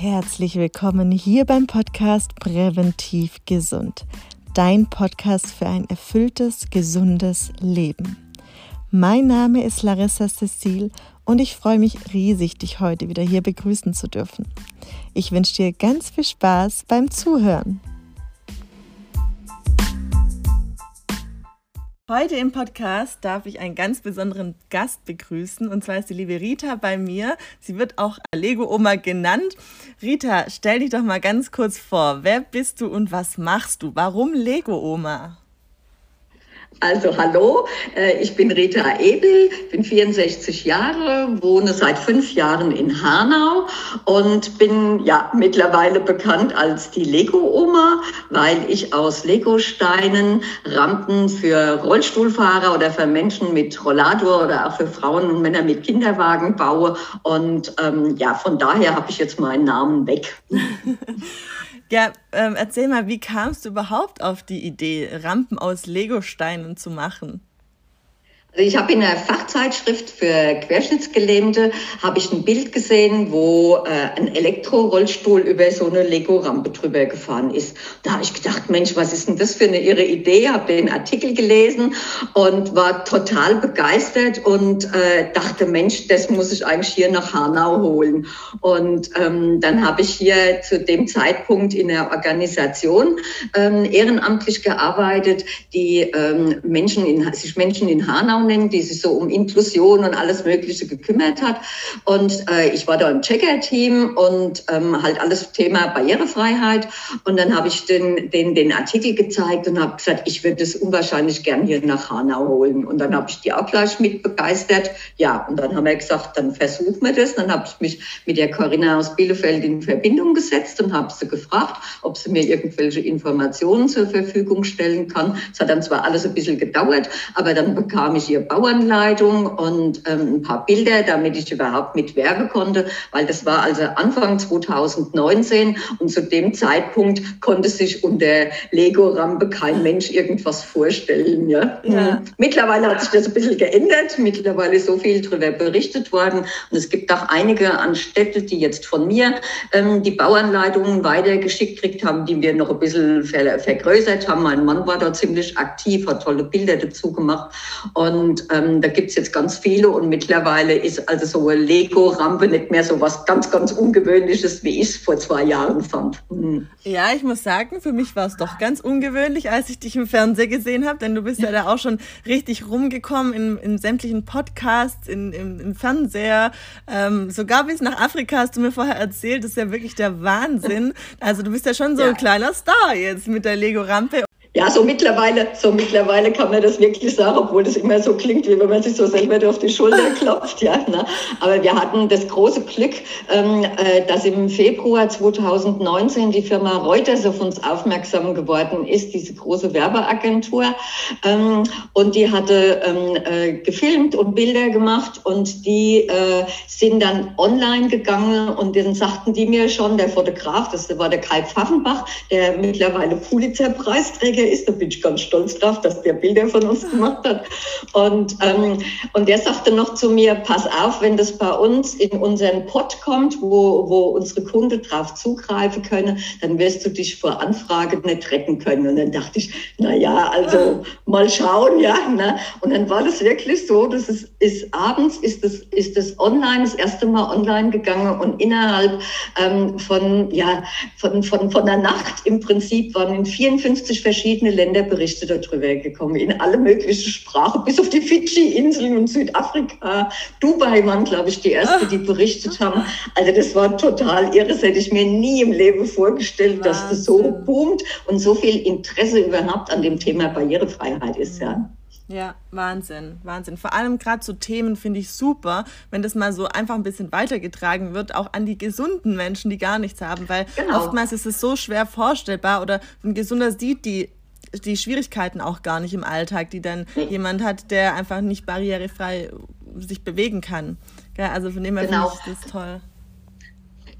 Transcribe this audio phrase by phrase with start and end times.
[0.00, 4.06] Herzlich willkommen hier beim Podcast Präventiv Gesund,
[4.54, 8.16] dein Podcast für ein erfülltes, gesundes Leben.
[8.90, 10.90] Mein Name ist Larissa Cecil
[11.26, 14.48] und ich freue mich riesig, dich heute wieder hier begrüßen zu dürfen.
[15.12, 17.80] Ich wünsche dir ganz viel Spaß beim Zuhören.
[22.10, 26.40] Heute im Podcast darf ich einen ganz besonderen Gast begrüßen und zwar ist die liebe
[26.40, 27.36] Rita bei mir.
[27.60, 29.54] Sie wird auch Lego Oma genannt.
[30.02, 32.24] Rita, stell dich doch mal ganz kurz vor.
[32.24, 33.92] Wer bist du und was machst du?
[33.94, 35.38] Warum Lego Oma?
[36.82, 43.02] Also hallo, äh, ich bin Rita Ebel, bin 64 Jahre, wohne seit fünf Jahren in
[43.02, 43.66] Hanau
[44.06, 52.74] und bin ja mittlerweile bekannt als die Lego-Oma, weil ich aus Lego-Steinen Rampen für Rollstuhlfahrer
[52.74, 56.96] oder für Menschen mit Rollator oder auch für Frauen und Männer mit Kinderwagen baue.
[57.24, 60.34] Und ähm, ja, von daher habe ich jetzt meinen Namen weg.
[61.90, 66.88] Ja, ähm, erzähl mal, wie kamst du überhaupt auf die Idee, Rampen aus Legosteinen zu
[66.88, 67.40] machen?
[68.52, 71.70] Also ich habe in einer Fachzeitschrift für Querschnittsgelähmte
[72.02, 77.54] habe ich ein Bild gesehen, wo äh, ein Elektrorollstuhl über so eine Lego-Rampe drüber gefahren
[77.54, 77.76] ist.
[78.02, 80.48] Da habe ich gedacht, Mensch, was ist denn das für eine irre Idee?
[80.48, 81.94] Habe den Artikel gelesen
[82.34, 87.80] und war total begeistert und äh, dachte, Mensch, das muss ich eigentlich hier nach Hanau
[87.82, 88.26] holen.
[88.62, 93.20] Und ähm, dann habe ich hier zu dem Zeitpunkt in der Organisation
[93.54, 99.12] ähm, ehrenamtlich gearbeitet, die ähm, Menschen in, sich Menschen in Hanau Browning, die sich so
[99.12, 101.60] um Inklusion und alles Mögliche gekümmert hat.
[102.04, 106.88] Und äh, ich war da im Checker-Team und ähm, halt alles Thema Barrierefreiheit.
[107.24, 110.76] Und dann habe ich den, den, den Artikel gezeigt und habe gesagt, ich würde es
[110.76, 112.86] unwahrscheinlich gern hier nach Hanau holen.
[112.86, 114.90] Und dann habe ich die auch gleich mit begeistert.
[115.16, 117.34] Ja, und dann haben wir gesagt, dann versuchen wir das.
[117.34, 121.28] Dann habe ich mich mit der Corinna aus Bielefeld in Verbindung gesetzt und habe sie
[121.28, 125.36] gefragt, ob sie mir irgendwelche Informationen zur Verfügung stellen kann.
[125.52, 130.02] Es hat dann zwar alles ein bisschen gedauert, aber dann bekam ich hier Bauernleitung und
[130.06, 135.76] ähm, ein paar Bilder, damit ich überhaupt mitwerben konnte, weil das war also Anfang 2019
[135.98, 141.50] und zu dem Zeitpunkt konnte sich unter Lego-Rampe kein Mensch irgendwas vorstellen.
[141.50, 141.80] Ja?
[141.82, 142.22] ja.
[142.38, 146.78] Mittlerweile hat sich das ein bisschen geändert, mittlerweile ist so viel darüber berichtet worden und
[146.78, 149.34] es gibt auch einige an Städte, die jetzt von mir
[149.72, 154.44] ähm, die Bauanleitungen weitergeschickt kriegt haben, die wir noch ein bisschen ver vergrößert haben.
[154.44, 157.50] Mein Mann war da ziemlich aktiv, hat tolle Bilder dazu gemacht
[157.94, 162.48] und und ähm, da es jetzt ganz viele und mittlerweile ist also so eine Lego-Rampe
[162.48, 166.22] nicht mehr so was ganz, ganz Ungewöhnliches, wie ich es vor zwei Jahren fand.
[166.28, 166.68] Mhm.
[166.82, 170.06] Ja, ich muss sagen, für mich war es doch ganz ungewöhnlich, als ich dich im
[170.06, 174.26] Fernsehen gesehen habe, denn du bist ja da auch schon richtig rumgekommen in, in sämtlichen
[174.26, 176.52] Podcasts, in, im, im Fernseher,
[176.86, 180.22] ähm, sogar bis nach Afrika hast du mir vorher erzählt, das ist ja wirklich der
[180.22, 180.92] Wahnsinn.
[181.20, 182.10] Also du bist ja schon so ja.
[182.10, 184.24] ein kleiner Star jetzt mit der Lego-Rampe.
[184.52, 188.48] Ja, so mittlerweile, so mittlerweile kann man das wirklich sagen, obwohl das immer so klingt,
[188.48, 190.76] wie wenn man sich so selber auf die Schulter klopft, ja.
[190.88, 191.06] Ne?
[191.38, 192.94] Aber wir hatten das große Glück,
[193.32, 199.34] ähm, äh, dass im Februar 2019 die Firma Reuters auf uns aufmerksam geworden ist, diese
[199.34, 200.64] große Werbeagentur.
[201.24, 201.62] Ähm,
[201.92, 207.86] und die hatte ähm, äh, gefilmt und Bilder gemacht und die äh, sind dann online
[207.86, 212.56] gegangen und dann sagten die mir schon, der Fotograf, das war der Kai Pfaffenbach, der
[212.58, 214.68] mittlerweile Pulitzer-Preisträger Kollege ist.
[214.68, 217.44] Da bin ich ganz stolz drauf, dass der Bilder von uns gemacht hat.
[217.92, 218.78] Und, ähm,
[219.12, 223.00] und der sagte noch zu mir, pass auf, wenn das bei uns in unseren Pod
[223.02, 228.30] kommt, wo, wo unsere Kunden drauf zugreifen können, dann wirst du dich vor Anfrage nicht
[228.30, 228.86] retten können.
[228.86, 231.96] Und dann dachte ich, na ja, also mal schauen, ja.
[232.08, 232.38] Ne?
[232.60, 236.62] Und dann war das wirklich so, dass es ist abends ist das, ist das online,
[236.62, 239.00] das erste Mal online gegangen und innerhalb
[239.38, 240.62] ähm, von, ja,
[240.96, 245.74] von, von, von der Nacht im Prinzip waren in 54 verschiedenen verschiedene Länder Berichte darüber
[245.74, 250.08] gekommen, in alle möglichen Sprachen, bis auf die Fidschi-Inseln und Südafrika.
[250.38, 252.84] Dubai waren, glaube ich, die ersten, die berichtet haben.
[253.16, 254.48] Also das war total irre.
[254.48, 256.72] Das hätte ich mir nie im Leben vorgestellt, Wahnsinn.
[256.72, 261.40] dass das so boomt und so viel Interesse überhaupt an dem Thema Barrierefreiheit ist.
[261.40, 261.68] Ja.
[262.10, 263.56] Ja, Wahnsinn, Wahnsinn.
[263.56, 267.12] Vor allem gerade zu Themen finde ich super, wenn das mal so einfach ein bisschen
[267.12, 270.78] weitergetragen wird, auch an die gesunden Menschen, die gar nichts haben, weil genau.
[270.78, 274.08] oftmals ist es so schwer vorstellbar oder ein Gesunder sieht die
[274.52, 277.04] die Schwierigkeiten auch gar nicht im Alltag, die dann nee.
[277.04, 279.30] jemand hat, der einfach nicht barrierefrei
[279.78, 280.76] sich bewegen kann.
[281.16, 282.08] Ja, also von dem her genau.
[282.08, 282.80] finde ich das toll.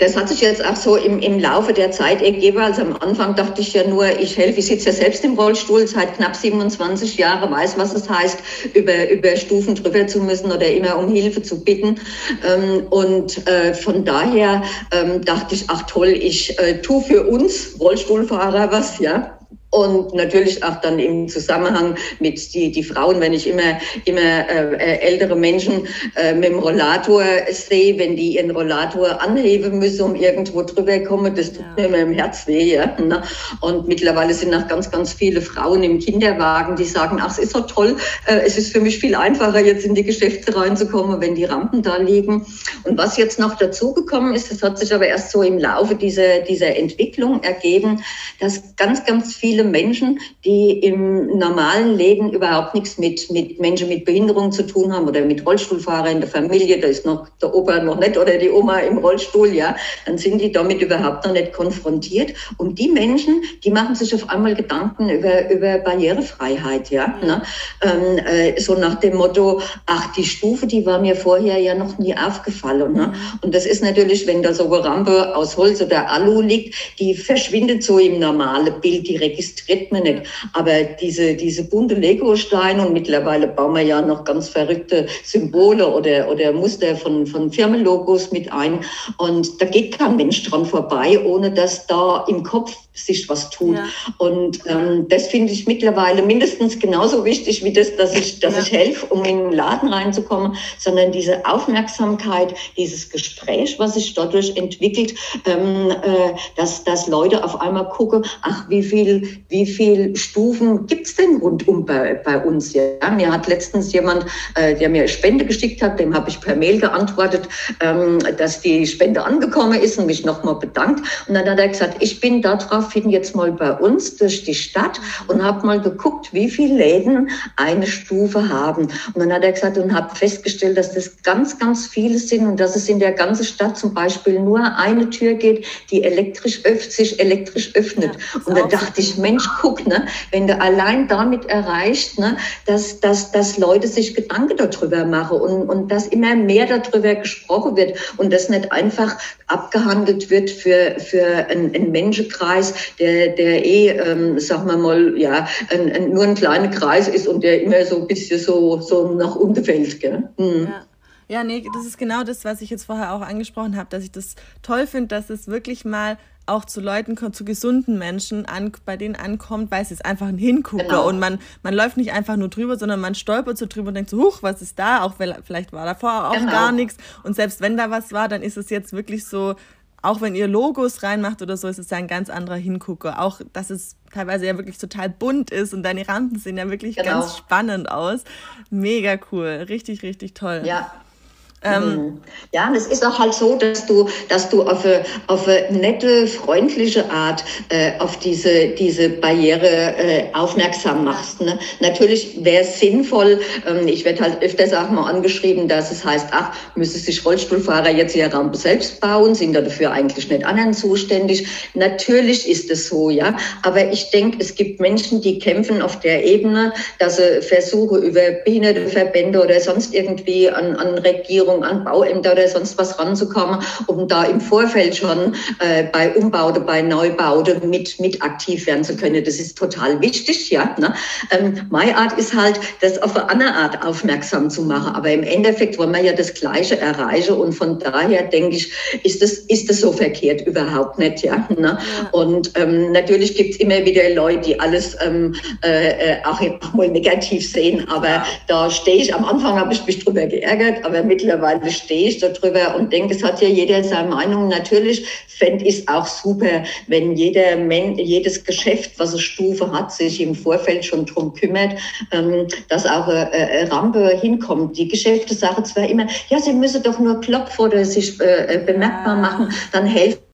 [0.00, 2.58] Das hat sich jetzt auch so im, im Laufe der Zeit ergeben.
[2.58, 5.86] Also am Anfang dachte ich ja nur, ich helfe, ich sitze ja selbst im Rollstuhl
[5.86, 8.38] seit knapp 27 Jahren, weiß, was es heißt,
[8.72, 12.00] über, über Stufen drüber zu müssen oder immer um Hilfe zu bitten.
[12.48, 17.76] Ähm, und äh, von daher ähm, dachte ich, ach toll, ich äh, tue für uns
[17.78, 19.39] Rollstuhlfahrer was, ja.
[19.70, 24.74] Und natürlich auch dann im Zusammenhang mit die, die Frauen, wenn ich immer, immer äh,
[24.74, 25.86] äh, ältere Menschen
[26.16, 27.22] äh, mit dem Rollator
[27.52, 31.82] sehe, wenn die ihren Rollator anheben müssen, um irgendwo drüber zu kommen, das tut ja.
[31.82, 32.74] mir immer im Herz weh.
[32.74, 32.86] Ja?
[33.00, 33.22] Ne?
[33.60, 37.52] Und mittlerweile sind auch ganz, ganz viele Frauen im Kinderwagen, die sagen, ach, es ist
[37.52, 37.96] so toll,
[38.26, 41.82] äh, es ist für mich viel einfacher, jetzt in die Geschäfte reinzukommen, wenn die Rampen
[41.82, 42.44] da liegen.
[42.82, 46.40] Und was jetzt noch dazugekommen ist, das hat sich aber erst so im Laufe dieser,
[46.40, 48.02] dieser Entwicklung ergeben,
[48.40, 53.88] dass ganz, ganz viele viele Menschen, die im normalen Leben überhaupt nichts mit, mit Menschen
[53.88, 57.54] mit Behinderung zu tun haben oder mit Rollstuhlfahrern in der Familie, da ist noch der
[57.54, 59.76] Opa noch nicht oder die Oma im Rollstuhl, ja,
[60.06, 62.32] dann sind die damit überhaupt noch nicht konfrontiert.
[62.56, 67.42] Und die Menschen, die machen sich auf einmal Gedanken über, über Barrierefreiheit, ja, ne?
[67.82, 71.98] ähm, äh, so nach dem Motto, ach, die Stufe, die war mir vorher ja noch
[71.98, 72.92] nie aufgefallen.
[72.94, 73.12] Ne?
[73.42, 77.14] Und das ist natürlich, wenn da so eine Rampe aus Holz oder Alu liegt, die
[77.14, 80.22] verschwindet so im normalen Bild, die registriert registriert man nicht.
[80.52, 86.30] Aber diese, diese bunte Lego-Steine und mittlerweile bauen wir ja noch ganz verrückte Symbole oder,
[86.30, 88.80] oder Muster von, von Firmenlogos mit ein.
[89.18, 93.76] Und da geht kein Mensch dran vorbei, ohne dass da im Kopf sich was tut.
[93.76, 93.88] Ja.
[94.18, 98.62] Und ähm, das finde ich mittlerweile mindestens genauso wichtig wie das, dass ich, dass ja.
[98.62, 104.56] ich helfe, um in den Laden reinzukommen, sondern diese Aufmerksamkeit, dieses Gespräch, was sich dadurch
[104.56, 105.14] entwickelt,
[105.46, 111.16] ähm, äh, dass, dass Leute auf einmal gucken, ach, wie viel, wie viel Stufen gibt's
[111.16, 112.72] denn rundum bei, bei uns?
[112.74, 114.26] Ja, mir hat letztens jemand,
[114.56, 117.48] äh, der mir Spende geschickt hat, dem habe ich per Mail geantwortet,
[117.80, 121.00] ähm, dass die Spende angekommen ist und mich nochmal bedankt.
[121.28, 124.54] Und dann hat er gesagt, ich bin darauf daraufhin jetzt mal bei uns durch die
[124.54, 128.88] Stadt und habe mal geguckt, wie viele Läden eine Stufe haben.
[129.14, 132.58] Und dann hat er gesagt und habe festgestellt, dass das ganz, ganz viele sind und
[132.58, 136.92] dass es in der ganzen Stadt zum Beispiel nur eine Tür geht, die elektrisch öffnet,
[136.92, 138.16] sich elektrisch öffnet.
[138.34, 139.29] Ja, und da dachte ich, Mensch,
[139.60, 142.36] guck, ne, wenn du allein damit erreicht, ne,
[142.66, 147.76] dass, dass, dass Leute sich Gedanken darüber machen und, und dass immer mehr darüber gesprochen
[147.76, 149.16] wird und das nicht einfach
[149.46, 155.46] abgehandelt wird für, für einen, einen Menschenkreis, der, der eh, ähm, sagen wir mal, ja,
[155.70, 159.12] ein, ein, nur ein kleiner Kreis ist und der immer so ein bisschen so, so
[159.12, 160.00] nach unten fällt.
[160.00, 160.28] Gell?
[160.38, 160.68] Mhm.
[160.70, 160.89] Ja.
[161.30, 164.10] Ja, nee, das ist genau das, was ich jetzt vorher auch angesprochen habe, dass ich
[164.10, 168.96] das toll finde, dass es wirklich mal auch zu Leuten, zu gesunden Menschen an, bei
[168.96, 171.08] denen ankommt, weil es ist einfach ein Hingucker genau.
[171.08, 174.10] und man, man läuft nicht einfach nur drüber, sondern man stolpert so drüber und denkt
[174.10, 175.02] so, huch, was ist da?
[175.02, 176.50] Auch vielleicht war davor auch genau.
[176.50, 179.54] gar nichts und selbst wenn da was war, dann ist es jetzt wirklich so,
[180.02, 183.20] auch wenn ihr Logos reinmacht oder so, ist es ja ein ganz anderer Hingucker.
[183.20, 186.96] Auch, dass es teilweise ja wirklich total bunt ist und deine Randen sehen ja wirklich
[186.96, 187.20] genau.
[187.20, 188.24] ganz spannend aus.
[188.70, 189.66] Mega cool.
[189.68, 190.62] Richtig, richtig toll.
[190.64, 190.90] Ja.
[191.62, 192.20] Ähm, mhm.
[192.52, 195.76] ja, und es ist auch halt so, dass du, dass du auf eine, auf eine
[195.76, 201.42] nette, freundliche Art äh, auf diese, diese Barriere äh, aufmerksam machst.
[201.42, 201.58] Ne?
[201.80, 206.28] Natürlich wäre es sinnvoll, ähm, ich werde halt öfters auch mal angeschrieben, dass es heißt,
[206.30, 210.72] ach, müsste sich Rollstuhlfahrer jetzt ihre Rampe selbst bauen, sind da dafür eigentlich nicht anderen
[210.72, 211.46] zuständig.
[211.74, 216.24] Natürlich ist es so, ja, aber ich denke, es gibt Menschen, die kämpfen auf der
[216.24, 222.32] Ebene, dass sie versuchen, über Behindertenverbände oder sonst irgendwie an, an Regierungen Regierung, an Bauämter
[222.32, 227.98] oder sonst was ranzukommen, um da im Vorfeld schon äh, bei Umbauten, bei Neubauten mit,
[228.00, 229.22] mit aktiv werden zu können.
[229.24, 230.74] Das ist total wichtig, ja.
[230.78, 230.94] Ne?
[231.30, 234.94] Ähm, meine Art ist halt, das auf eine andere Art aufmerksam zu machen.
[234.94, 239.22] Aber im Endeffekt wollen wir ja das Gleiche erreichen und von daher denke ich, ist
[239.22, 241.46] das, ist das so verkehrt überhaupt nicht, ja.
[241.56, 241.78] Ne?
[241.78, 242.08] ja.
[242.12, 246.72] Und ähm, natürlich gibt es immer wieder Leute, die alles ähm, äh, äh auch, auch
[246.74, 251.02] mal negativ sehen, aber da stehe ich, am Anfang habe ich mich drüber geärgert, aber
[251.02, 254.48] mittlerweile mittlerweile stehe ich darüber und denke, es hat ja jeder seine Meinung.
[254.48, 259.92] Natürlich fände ich es auch super, wenn jeder Men jedes Geschäft, was eine Stufe hat,
[259.92, 261.78] sich im Vorfeld schon drum kümmert,
[262.12, 264.76] ähm, dass auch eine, eine, Rampe hinkommt.
[264.76, 269.16] Die Geschäfte sagen zwar immer, ja, sie müssen doch nur klopfen oder sich äh, bemerkbar
[269.16, 270.29] machen, dann helfen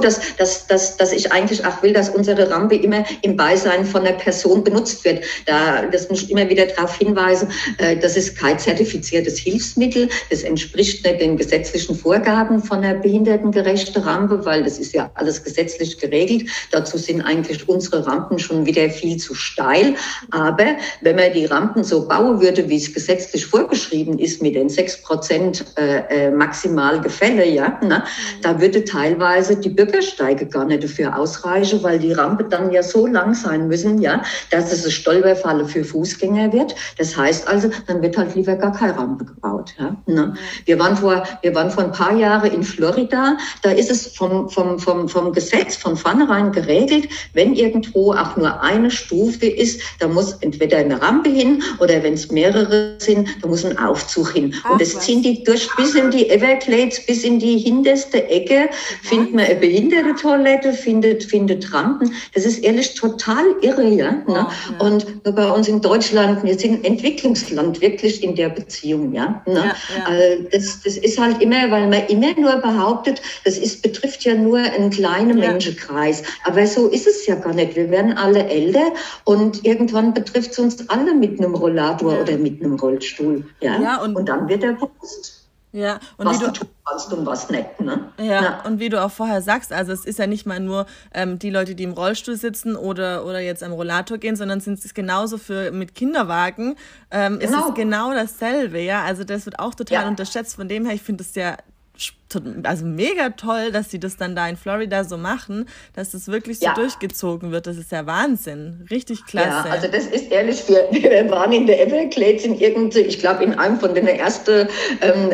[0.00, 4.02] dass, dass, dass, dass ich eigentlich auch will, dass unsere Rampe immer im Beisein von
[4.02, 5.24] einer Person benutzt wird.
[5.46, 10.08] Da, das muss ich immer wieder darauf hinweisen, äh, das ist kein zertifiziertes Hilfsmittel.
[10.30, 15.42] Das entspricht nicht den gesetzlichen Vorgaben von einer behindertengerechten Rampe, weil das ist ja alles
[15.44, 16.48] gesetzlich geregelt.
[16.72, 19.94] Dazu sind eigentlich unsere Rampen schon wieder viel zu steil.
[20.32, 20.66] Aber
[21.02, 25.00] wenn man die Rampen so bauen würde, wie es gesetzlich vorgeschrieben ist, mit den sechs
[25.00, 28.04] Prozent äh, äh maximal Gefälle, ja, na,
[28.42, 32.82] da würde teilweise teilweise die Bürgersteige gar nicht dafür ausreichen, weil die Rampe dann ja
[32.82, 36.74] so lang sein müssen, ja, dass es eine Stolperfalle für Fußgänger wird.
[36.96, 39.74] Das heißt also, dann wird halt lieber gar keine Rampe gebaut.
[39.78, 40.34] Ja, ne?
[40.64, 43.36] Wir waren vor, wir waren vor ein paar Jahren in Florida.
[43.62, 48.62] Da ist es vom, vom, vom, vom Gesetz von vornherein geregelt, wenn irgendwo auch nur
[48.62, 53.48] eine Stufe ist, da muss entweder eine Rampe hin oder wenn es mehrere sind, da
[53.48, 54.54] muss ein Aufzug hin.
[54.62, 58.70] Ach, Und das ziehen die durch bis in die Everglades, bis in die hinterste Ecke
[59.02, 62.12] findet man eine behinderte Toilette, findet, findet Rampen.
[62.34, 64.12] Das ist ehrlich total irre, ja.
[64.12, 64.46] Ne?
[64.78, 69.42] Und bei uns in Deutschland, wir sind ein Entwicklungsland wirklich in der Beziehung, ja.
[69.46, 69.54] Ne?
[69.54, 70.04] ja, ja.
[70.06, 74.34] Also das, das ist halt immer, weil man immer nur behauptet, das ist, betrifft ja
[74.34, 75.50] nur einen kleinen ja.
[75.50, 76.22] Menschenkreis.
[76.44, 77.76] Aber so ist es ja gar nicht.
[77.76, 78.92] Wir werden alle älter
[79.24, 83.80] und irgendwann betrifft es uns alle mit einem Rollator oder mit einem Rollstuhl, ja.
[83.80, 85.33] ja und, und dann wird er bewusst.
[85.74, 87.80] Ja, und was wie du, du tun kannst und was nicht.
[87.80, 88.08] Ne?
[88.18, 90.86] Ja, ja, und wie du auch vorher sagst, also es ist ja nicht mal nur
[91.12, 94.78] ähm, die Leute, die im Rollstuhl sitzen oder, oder jetzt am Rollator gehen, sondern sind
[94.84, 96.76] es genauso für mit Kinderwagen.
[97.10, 97.58] Ähm, genau.
[97.58, 99.02] Ist es genau dasselbe, ja.
[99.02, 100.08] Also das wird auch total ja.
[100.08, 100.54] unterschätzt.
[100.54, 101.56] Von dem her, ich finde es ja
[102.62, 106.58] also mega toll, dass sie das dann da in Florida so machen, dass das wirklich
[106.58, 106.74] so ja.
[106.74, 107.66] durchgezogen wird.
[107.66, 108.86] Das ist ja Wahnsinn.
[108.90, 109.68] Richtig klasse.
[109.68, 113.44] Ja, also das ist ehrlich, wir, wir waren in der Everglades in irgendwie, ich glaube,
[113.44, 114.68] in einem von den ersten
[115.00, 115.30] ähm,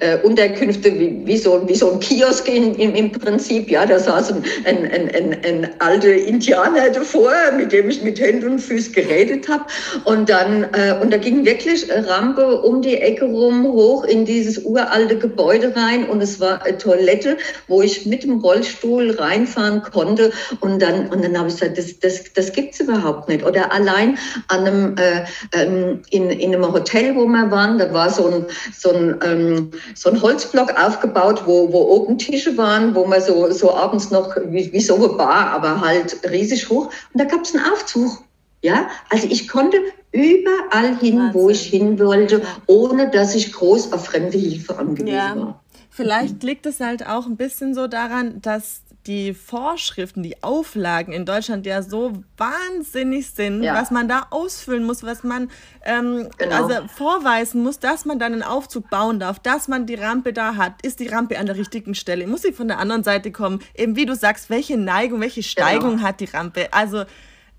[0.00, 3.70] äh, Unterkünfte, wie, wie, so, wie so ein Kiosk in, im, im Prinzip.
[3.70, 8.20] Ja, da saß ein, ein, ein, ein, ein alter Indianer davor, mit dem ich mit
[8.20, 9.64] Händen und Füßen geredet habe.
[10.04, 14.64] Und dann, äh, und da ging wirklich Rampe um die Ecke rum, hoch in dieses
[14.64, 17.38] uralte Gebäude rein und es war eine Toilette,
[17.68, 20.32] wo ich mit dem Rollstuhl reinfahren konnte.
[20.60, 23.44] Und dann, und dann habe ich gesagt, das, das, das gibt es überhaupt nicht.
[23.44, 28.10] Oder allein an einem, äh, ähm, in, in einem Hotel, wo wir waren, da war
[28.10, 33.04] so ein, so ein, ähm, so ein Holzblock aufgebaut, wo, wo oben Tische waren, wo
[33.06, 36.86] man so, so abends noch, wie, wie so eine Bar, aber halt riesig hoch.
[36.86, 38.24] Und da gab es einen Aufzug.
[38.62, 39.76] Ja, also ich konnte
[40.10, 41.34] überall hin, Wahnsinn.
[41.34, 45.36] wo ich hin wollte, ohne dass ich groß auf fremde Hilfe angewiesen ja.
[45.36, 45.63] war.
[45.96, 51.24] Vielleicht liegt es halt auch ein bisschen so daran, dass die Vorschriften, die Auflagen in
[51.24, 53.74] Deutschland ja so wahnsinnig sind, ja.
[53.74, 55.52] was man da ausfüllen muss, was man
[55.84, 56.64] ähm, genau.
[56.64, 60.56] also vorweisen muss, dass man dann einen Aufzug bauen darf, dass man die Rampe da
[60.56, 60.84] hat.
[60.84, 62.26] Ist die Rampe an der richtigen Stelle?
[62.26, 63.60] Muss sie von der anderen Seite kommen?
[63.76, 66.02] Eben wie du sagst, welche Neigung, welche Steigung genau.
[66.02, 66.72] hat die Rampe?
[66.72, 67.04] Also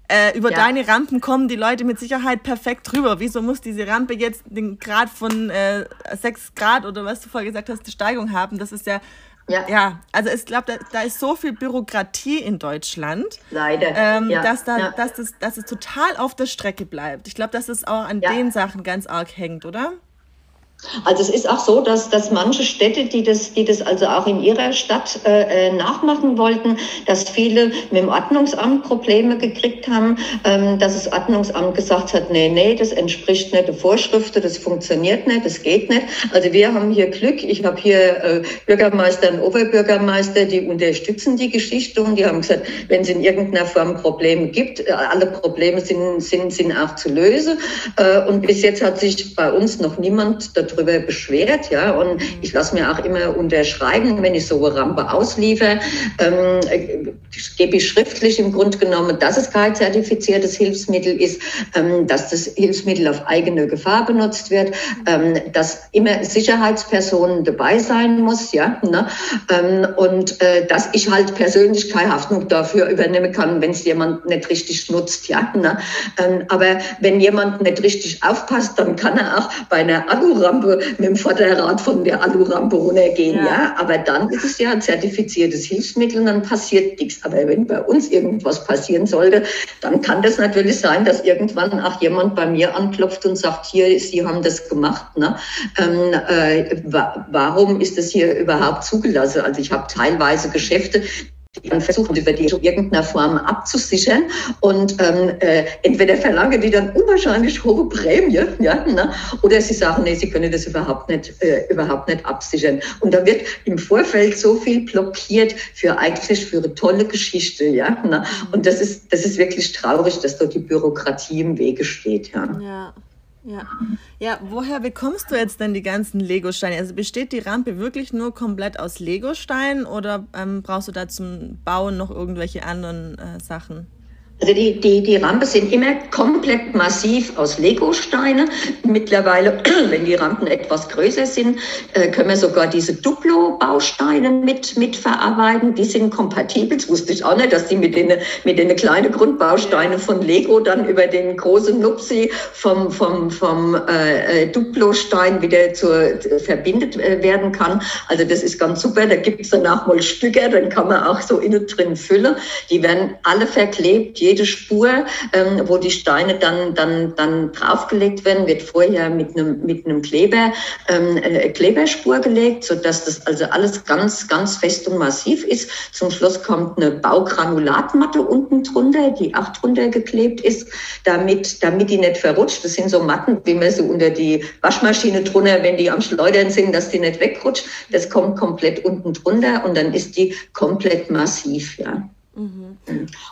[0.07, 0.57] äh, über ja.
[0.57, 3.19] deine Rampen kommen die Leute mit Sicherheit perfekt drüber.
[3.19, 5.85] Wieso muss diese Rampe jetzt den Grad von äh,
[6.15, 8.59] 6 Grad oder was du vorher gesagt hast, die Steigung haben?
[8.59, 9.01] Das ist ja.
[9.47, 13.25] Ja, ja also ich glaube, da, da, ist so viel Bürokratie in Deutschland.
[13.51, 13.87] Leider.
[13.95, 14.41] Ähm, ja.
[14.41, 17.27] Dass, da, dass, das, dass es total auf der Strecke bleibt.
[17.27, 19.93] Ich glaube, dass es auch an den Sachen ganz arg hängt, oder?
[21.03, 24.27] Also es ist auch so, dass, dass manche Städte, die das, die das also auch
[24.27, 30.17] in ihrer Stadt äh, äh, nachmachen wollten, dass viele mit dem Ordnungsamt Probleme gekriegt haben,
[30.43, 35.27] ähm, dass das Ordnungsamt gesagt hat, nee, nee, das entspricht nicht der Vorschriften, das funktioniert
[35.27, 36.03] nicht, das geht nicht.
[36.31, 37.43] Also wir haben hier Glück.
[37.43, 42.67] Ich habe hier äh, Bürgermeister und Oberbürgermeister, die unterstützen die Geschichte und die haben gesagt,
[42.89, 47.09] wenn es in irgendeiner Form Probleme gibt, äh, alle Probleme sind, sind, sind auch zu
[47.09, 47.57] lösen.
[47.97, 52.21] Äh, und bis jetzt hat sich bei uns noch niemand darüber darüber beschwert, ja, und
[52.41, 55.79] ich lasse mir auch immer unterschreiben, wenn ich so eine Rampe ausliefere,
[56.19, 56.59] ähm,
[57.57, 61.41] gebe ich schriftlich im Grunde genommen, dass es kein zertifiziertes Hilfsmittel ist,
[61.75, 64.73] ähm, dass das Hilfsmittel auf eigene Gefahr benutzt wird,
[65.07, 69.07] ähm, dass immer Sicherheitspersonen dabei sein muss, ja, ne,
[69.51, 74.25] ähm, und äh, dass ich halt persönlich keine Haftung dafür übernehmen kann, wenn es jemand
[74.25, 75.77] nicht richtig nutzt, ja, ne,
[76.17, 80.85] ähm, aber wenn jemand nicht richtig aufpasst, dann kann er auch bei einer Akkurampe Alurampe
[80.97, 83.45] mit dem Vorderrad von der Alurampe runtergehen, ja.
[83.45, 83.75] ja.
[83.77, 87.23] Aber dann ist es ja ein zertifiziertes Hilfsmittel und dann passiert nichts.
[87.23, 89.43] Aber wenn bei uns irgendwas passieren sollte,
[89.81, 93.99] dann kann das natürlich sein, dass irgendwann auch jemand bei mir anklopft und sagt, hier,
[93.99, 95.17] Sie haben das gemacht.
[95.17, 95.35] Ne?
[95.77, 99.41] Ähm, äh, wa warum ist das hier überhaupt zugelassen?
[99.41, 101.03] Also ich habe teilweise Geschäfte,
[101.63, 104.23] die dann versuchen, über die in irgendeiner Form abzusichern.
[104.61, 109.11] Und ähm, äh, entweder verlangen die dann unwahrscheinlich hohe Prämie, ja, ne?
[109.41, 112.79] oder sie sagen, nee, sie können das überhaupt nicht, äh, überhaupt nicht absichern.
[112.99, 117.89] Und da wird im Vorfeld so viel blockiert für eigentlich für eine tolle Geschichte, ja.
[118.05, 118.23] Ne?
[118.51, 122.47] Und das ist, das ist wirklich traurig, dass dort die Bürokratie im Wege steht, ja.
[122.61, 122.93] ja.
[123.47, 123.67] Ja.
[124.17, 126.77] ja, woher bekommst du jetzt denn die ganzen Lego-Steine?
[126.77, 131.59] Also besteht die Rampe wirklich nur komplett aus Lego-Steinen oder ähm, brauchst du da zum
[131.63, 133.85] Bauen noch irgendwelche anderen äh, Sachen?
[134.41, 138.45] Also die, die, die Rampe sind immer komplett massiv aus Lego-Steine.
[138.83, 141.57] Mittlerweile, wenn die Rampen etwas größer sind,
[141.93, 145.73] äh, können wir sogar diese Duplo-Bausteine mit, mit verarbeiten.
[145.73, 146.77] Die sind kompatibel.
[146.77, 148.11] Das wusste ich auch nicht, dass die mit den,
[148.43, 154.43] mit den kleinen Grundbausteinen von Lego dann über den großen Nupsi vom, vom, vom äh,
[154.43, 157.81] äh Duplo-Stein wieder zur, äh, verbindet werden kann.
[158.09, 159.05] Also das ist ganz super.
[159.05, 162.35] Da gibt es danach mal Stücke, dann kann man auch so innen drin füllen.
[162.69, 164.89] Die werden alle verklebt jede Spur,
[165.33, 170.01] ähm, wo die Steine dann, dann, dann draufgelegt werden, wird vorher mit einem, mit einem
[170.01, 170.51] Kleber,
[170.89, 175.69] ähm, äh, Kleberspur gelegt, sodass das also alles ganz, ganz fest und massiv ist.
[175.91, 180.67] Zum Schluss kommt eine Baugranulatmatte unten drunter, die auch drunter geklebt ist,
[181.03, 182.63] damit, damit die nicht verrutscht.
[182.65, 186.49] Das sind so Matten, wie man so unter die Waschmaschine drunter, wenn die am Schleudern
[186.49, 187.65] sind, dass die nicht wegrutscht.
[187.91, 192.09] Das kommt komplett unten drunter und dann ist die komplett massiv, ja.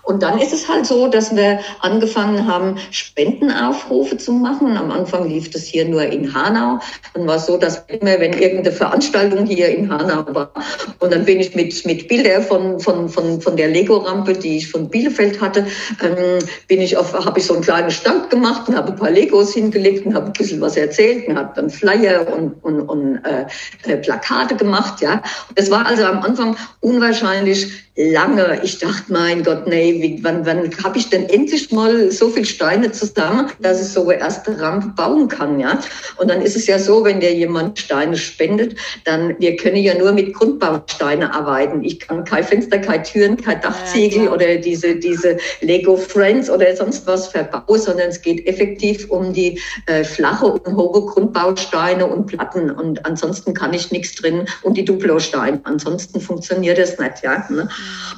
[0.04, 4.78] Und dann ist es halt so, dass wir angefangen haben, Spendenaufrufe zu machen.
[4.78, 6.80] Am Anfang lief das hier nur in Hanau.
[7.14, 10.52] Dann war es so, dass immer, wenn irgendeine Veranstaltung hier in Hanau war,
[11.00, 14.72] und dann bin ich mit, mit Bildern von, von, von, von der Lego-Rampe, die ich
[14.72, 15.66] von Bielefeld hatte,
[16.02, 19.12] ähm, bin ich auf, habe ich so einen kleinen Stand gemacht und habe ein paar
[19.12, 23.20] Legos hingelegt und habe ein bisschen was erzählt und habe dann Flyer und, und, und
[23.26, 23.46] äh,
[23.86, 25.22] äh Plakate gemacht, ja.
[25.56, 28.62] Das war also am Anfang unwahrscheinlich lange.
[28.64, 32.92] Ich dachte, mein Gott, nee, wann, wann habe ich denn endlich mal so viel Steine
[32.92, 35.80] zusammen, dass ich so eine erste Rampe bauen kann, ja?
[36.18, 39.98] Und dann ist es ja so, wenn dir jemand Steine spendet, dann, wir können ja
[39.98, 41.84] nur mit Grundbausteine arbeiten.
[41.84, 46.76] Ich kann kein Fenster, keine Türen, kein Dachziegel ja, oder diese, diese Lego Friends oder
[46.76, 52.28] sonst was verbauen, sondern es geht effektiv um die äh, flache und hohe Grundbausteine und
[52.28, 55.62] Platten und ansonsten kann ich nichts drin und die Duplo-Steine.
[55.64, 57.46] Ansonsten funktioniert das nicht, ja?
[57.50, 57.68] Ne?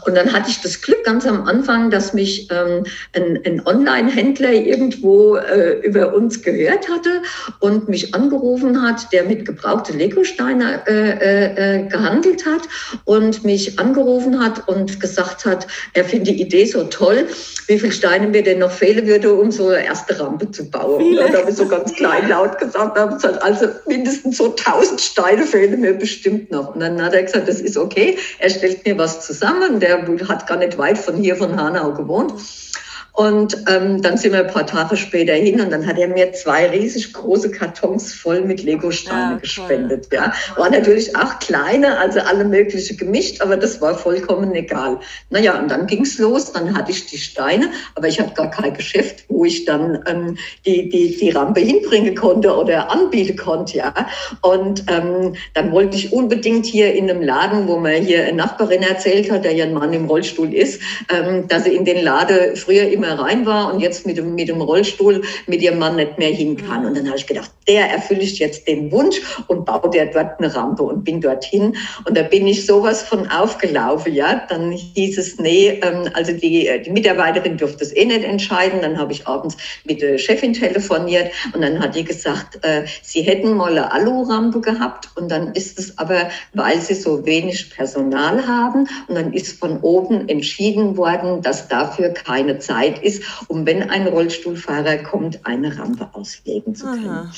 [0.05, 4.51] Und dann hatte ich das Glück ganz am Anfang, dass mich ähm, ein, ein Online-Händler
[4.51, 7.22] irgendwo äh, über uns gehört hatte
[7.60, 12.63] und mich angerufen hat, der mit gebrauchten Lego-Steine äh, äh, äh, gehandelt hat
[13.05, 17.27] und mich angerufen hat und gesagt hat, er findet die Idee so toll,
[17.67, 21.01] wie viele Steine mir denn noch fehlen würde, um so eine erste Rampe zu bauen.
[21.01, 21.22] Viele.
[21.22, 25.81] Und dann habe ich so ganz klein laut gesagt, also mindestens so 1000 Steine fehlen
[25.81, 26.74] mir bestimmt noch.
[26.74, 29.79] Und dann hat er gesagt, das ist okay, er stellt mir was zusammen.
[29.79, 32.33] Der hat gar nicht weit von hier, von Hanau gewohnt.
[33.16, 36.34] Und ähm, dann sind wir ein paar Tage später hin und dann hat er mir
[36.34, 40.08] zwei riesig große Kartons voll mit Lego-Steine ja, gespendet.
[40.12, 45.00] Ja, war natürlich auch kleine, also alle mögliche gemischt, aber das war vollkommen egal.
[45.30, 48.74] Naja, und dann ging's los, dann hatte ich die Steine, aber ich hatte gar kein
[48.74, 53.78] Geschäft, wo ich dann ähm, die, die, die Rampe hinbringen konnte oder anbieten konnte.
[53.78, 53.94] Ja,
[54.42, 58.82] und ähm, dann wollte ich unbedingt hier in einem Laden, wo mir hier eine Nachbarin
[58.82, 62.58] erzählt hat, der ja ein Mann im Rollstuhl ist, ähm, dass sie in den Laden
[62.58, 65.96] früher immer mehr rein war und jetzt mit dem, mit dem Rollstuhl mit ihrem Mann
[65.96, 66.85] nicht mehr hin kann.
[66.85, 70.39] Und dann habe ich gedacht, der erfülle ich jetzt den Wunsch und baue der dort
[70.39, 71.75] eine Rampe und bin dorthin.
[72.07, 74.46] Und da bin ich sowas von aufgelaufen, ja.
[74.50, 78.81] Dann hieß es, nee, ähm, also die, die Mitarbeiterin durfte es eh nicht entscheiden.
[78.81, 83.22] Dann habe ich abends mit der Chefin telefoniert und dann hat die gesagt, äh, sie
[83.22, 88.46] hätten mal eine Alu-Rampe gehabt und dann ist es aber, weil sie so wenig Personal
[88.48, 93.66] haben und dann ist von oben entschieden worden, dass dafür keine Zeit bereit ist, um
[93.66, 97.10] wenn ein Rollstuhlfahrer kommt, eine Rampe auslegen zu können.
[97.10, 97.31] Aha.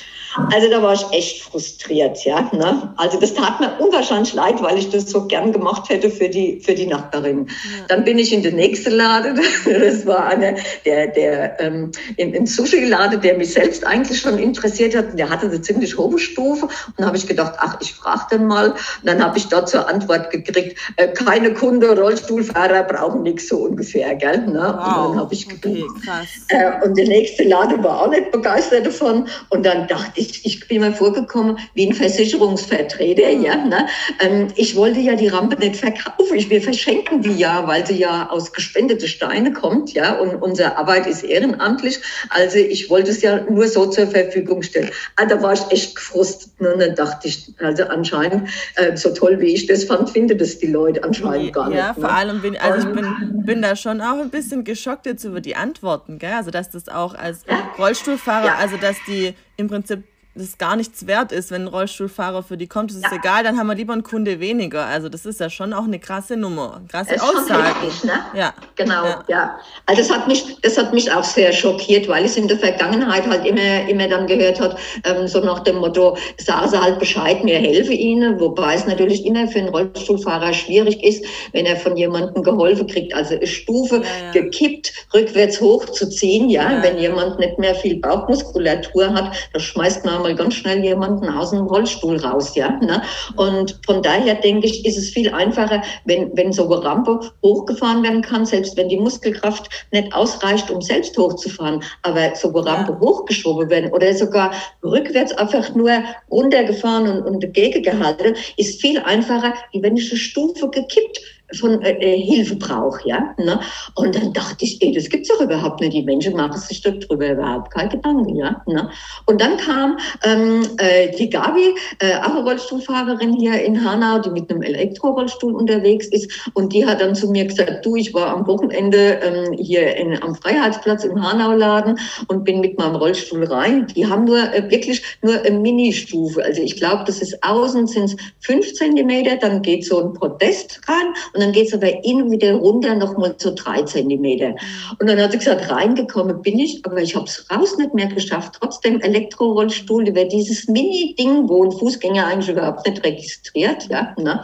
[0.53, 2.49] Also da war ich echt frustriert, ja.
[2.53, 2.93] Ne?
[2.97, 6.59] Also das tat mir unwahrscheinlich leid, weil ich das so gern gemacht hätte für die,
[6.59, 7.47] für die Nachbarin.
[7.47, 7.85] Ja.
[7.87, 9.39] Dann bin ich in den nächsten Laden.
[9.87, 14.95] Das war einer, der, der ähm, im, im Sushi-Laden, der mich selbst eigentlich schon interessiert
[14.95, 15.17] hat.
[15.17, 16.65] Der hatte eine ziemlich hohe Stufe.
[16.65, 18.71] Und dann habe ich gedacht, ach, ich frage den mal.
[18.71, 23.57] Und dann habe ich dort zur Antwort gekriegt, äh, keine Kunde, Rollstuhlfahrer brauchen nichts so
[23.57, 24.47] ungefähr, gell?
[24.47, 24.59] Ne?
[24.59, 25.07] Wow.
[25.07, 25.87] Und dann habe ich geblieben.
[25.89, 26.27] Okay, krass.
[26.49, 29.27] Äh, und der nächste Laden war auch nicht begeistert davon.
[29.49, 33.35] Und dann dachte ich, ich bin mir vorgekommen wie ein Versicherungsvertreter.
[33.35, 33.43] Mhm.
[33.43, 33.87] Ja, ne?
[34.19, 36.35] Ähm, ich wollte ja die Rampe nicht verkaufen.
[36.35, 39.93] Ich, wir verschenken die ja, weil sie ja aus gespendete Steine kommt.
[39.93, 41.99] Ja, und unsere Arbeit ist ehrenamtlich.
[42.29, 44.89] Also ich wollte es ja nur so zur Verfügung stellen.
[45.15, 46.59] Also da war ich echt gefrustet.
[46.59, 46.73] Ne?
[46.73, 50.59] Und dann dachte ich, also anscheinend, äh, so toll wie ich das fand, finde das
[50.59, 51.77] die Leute anscheinend gar nicht.
[51.77, 52.09] Ja, vor ne?
[52.09, 55.55] allem bin, also ich bin, bin da schon auch ein bisschen geschockt jetzt über die
[55.55, 56.33] Antworten, gell?
[56.33, 57.45] Also dass das auch als
[57.77, 60.03] Rollstuhlfahrer, also dass die im Prinzip
[60.37, 63.17] das gar nichts wert ist, wenn ein Rollstuhlfahrer für die kommt, das ist ja.
[63.17, 64.85] egal, dann haben wir lieber einen Kunde weniger.
[64.85, 67.87] Also das ist ja schon auch eine krasse Nummer, krasse ist Aussage.
[67.87, 68.13] Richtig, ne?
[68.33, 68.53] Ja.
[68.75, 69.23] Genau, ja.
[69.27, 69.59] ja.
[69.85, 73.27] Also das hat mich, das hat mich auch sehr schockiert, weil ich in der Vergangenheit
[73.27, 77.43] halt immer, immer dann gehört hat, ähm, so nach dem Motto, sagen Sie halt Bescheid,
[77.43, 81.97] mir helfe Ihnen, wobei es natürlich immer für einen Rollstuhlfahrer schwierig ist, wenn er von
[81.97, 87.75] jemandem geholfen kriegt, also eine Stufe ja, gekippt, rückwärts hochzuziehen, ja, wenn jemand nicht mehr
[87.75, 92.71] viel Bauchmuskulatur hat, das schmeißt man mal ganz schnell jemanden aus dem Rollstuhl raus, ja.
[92.81, 93.01] Ne?
[93.35, 98.03] Und von daher denke ich, ist es viel einfacher, wenn, wenn so eine Rampe hochgefahren
[98.03, 102.91] werden kann, selbst wenn die Muskelkraft nicht ausreicht, um selbst hochzufahren, aber so eine Rampe
[102.93, 102.99] ja.
[102.99, 104.51] hochgeschoben werden oder sogar
[104.83, 105.91] rückwärts einfach nur
[106.29, 111.21] runtergefahren und, und dagegen gehalten, ist viel einfacher, wie wenn ich eine Stufe gekippt
[111.55, 113.33] von äh, äh, Hilfe braucht, ja.
[113.37, 113.59] Ne?
[113.95, 115.93] Und dann dachte ich, ey, das gibt's doch überhaupt nicht.
[115.93, 118.61] Die Menschen machen sich darüber überhaupt keine Gedanken, ja.
[118.65, 118.89] Ne?
[119.25, 124.49] Und dann kam ähm, äh, die Gabi, äh, auch Rollstuhlfahrerin hier in Hanau, die mit
[124.49, 126.49] einem Elektrorollstuhl unterwegs ist.
[126.53, 130.21] Und die hat dann zu mir gesagt, du, ich war am Wochenende ähm, hier in,
[130.21, 133.87] am Freiheitsplatz im Hanau-Laden und bin mit meinem Rollstuhl rein.
[133.95, 136.43] Die haben nur äh, wirklich nur eine Mini-Stufe.
[136.43, 140.81] Also ich glaube, das ist außen sind es fünf Zentimeter, dann geht so ein Podest
[140.87, 144.55] rein und dann geht es aber innen wieder runter nochmal so drei Zentimeter.
[144.99, 148.07] Und dann hat sie gesagt, reingekommen bin ich, aber ich habe es raus nicht mehr
[148.07, 148.55] geschafft.
[148.59, 153.87] Trotzdem Elektrorollstuhl über dieses Mini-Ding, wo ein Fußgänger eigentlich überhaupt nicht registriert.
[153.87, 154.41] Ja, ne?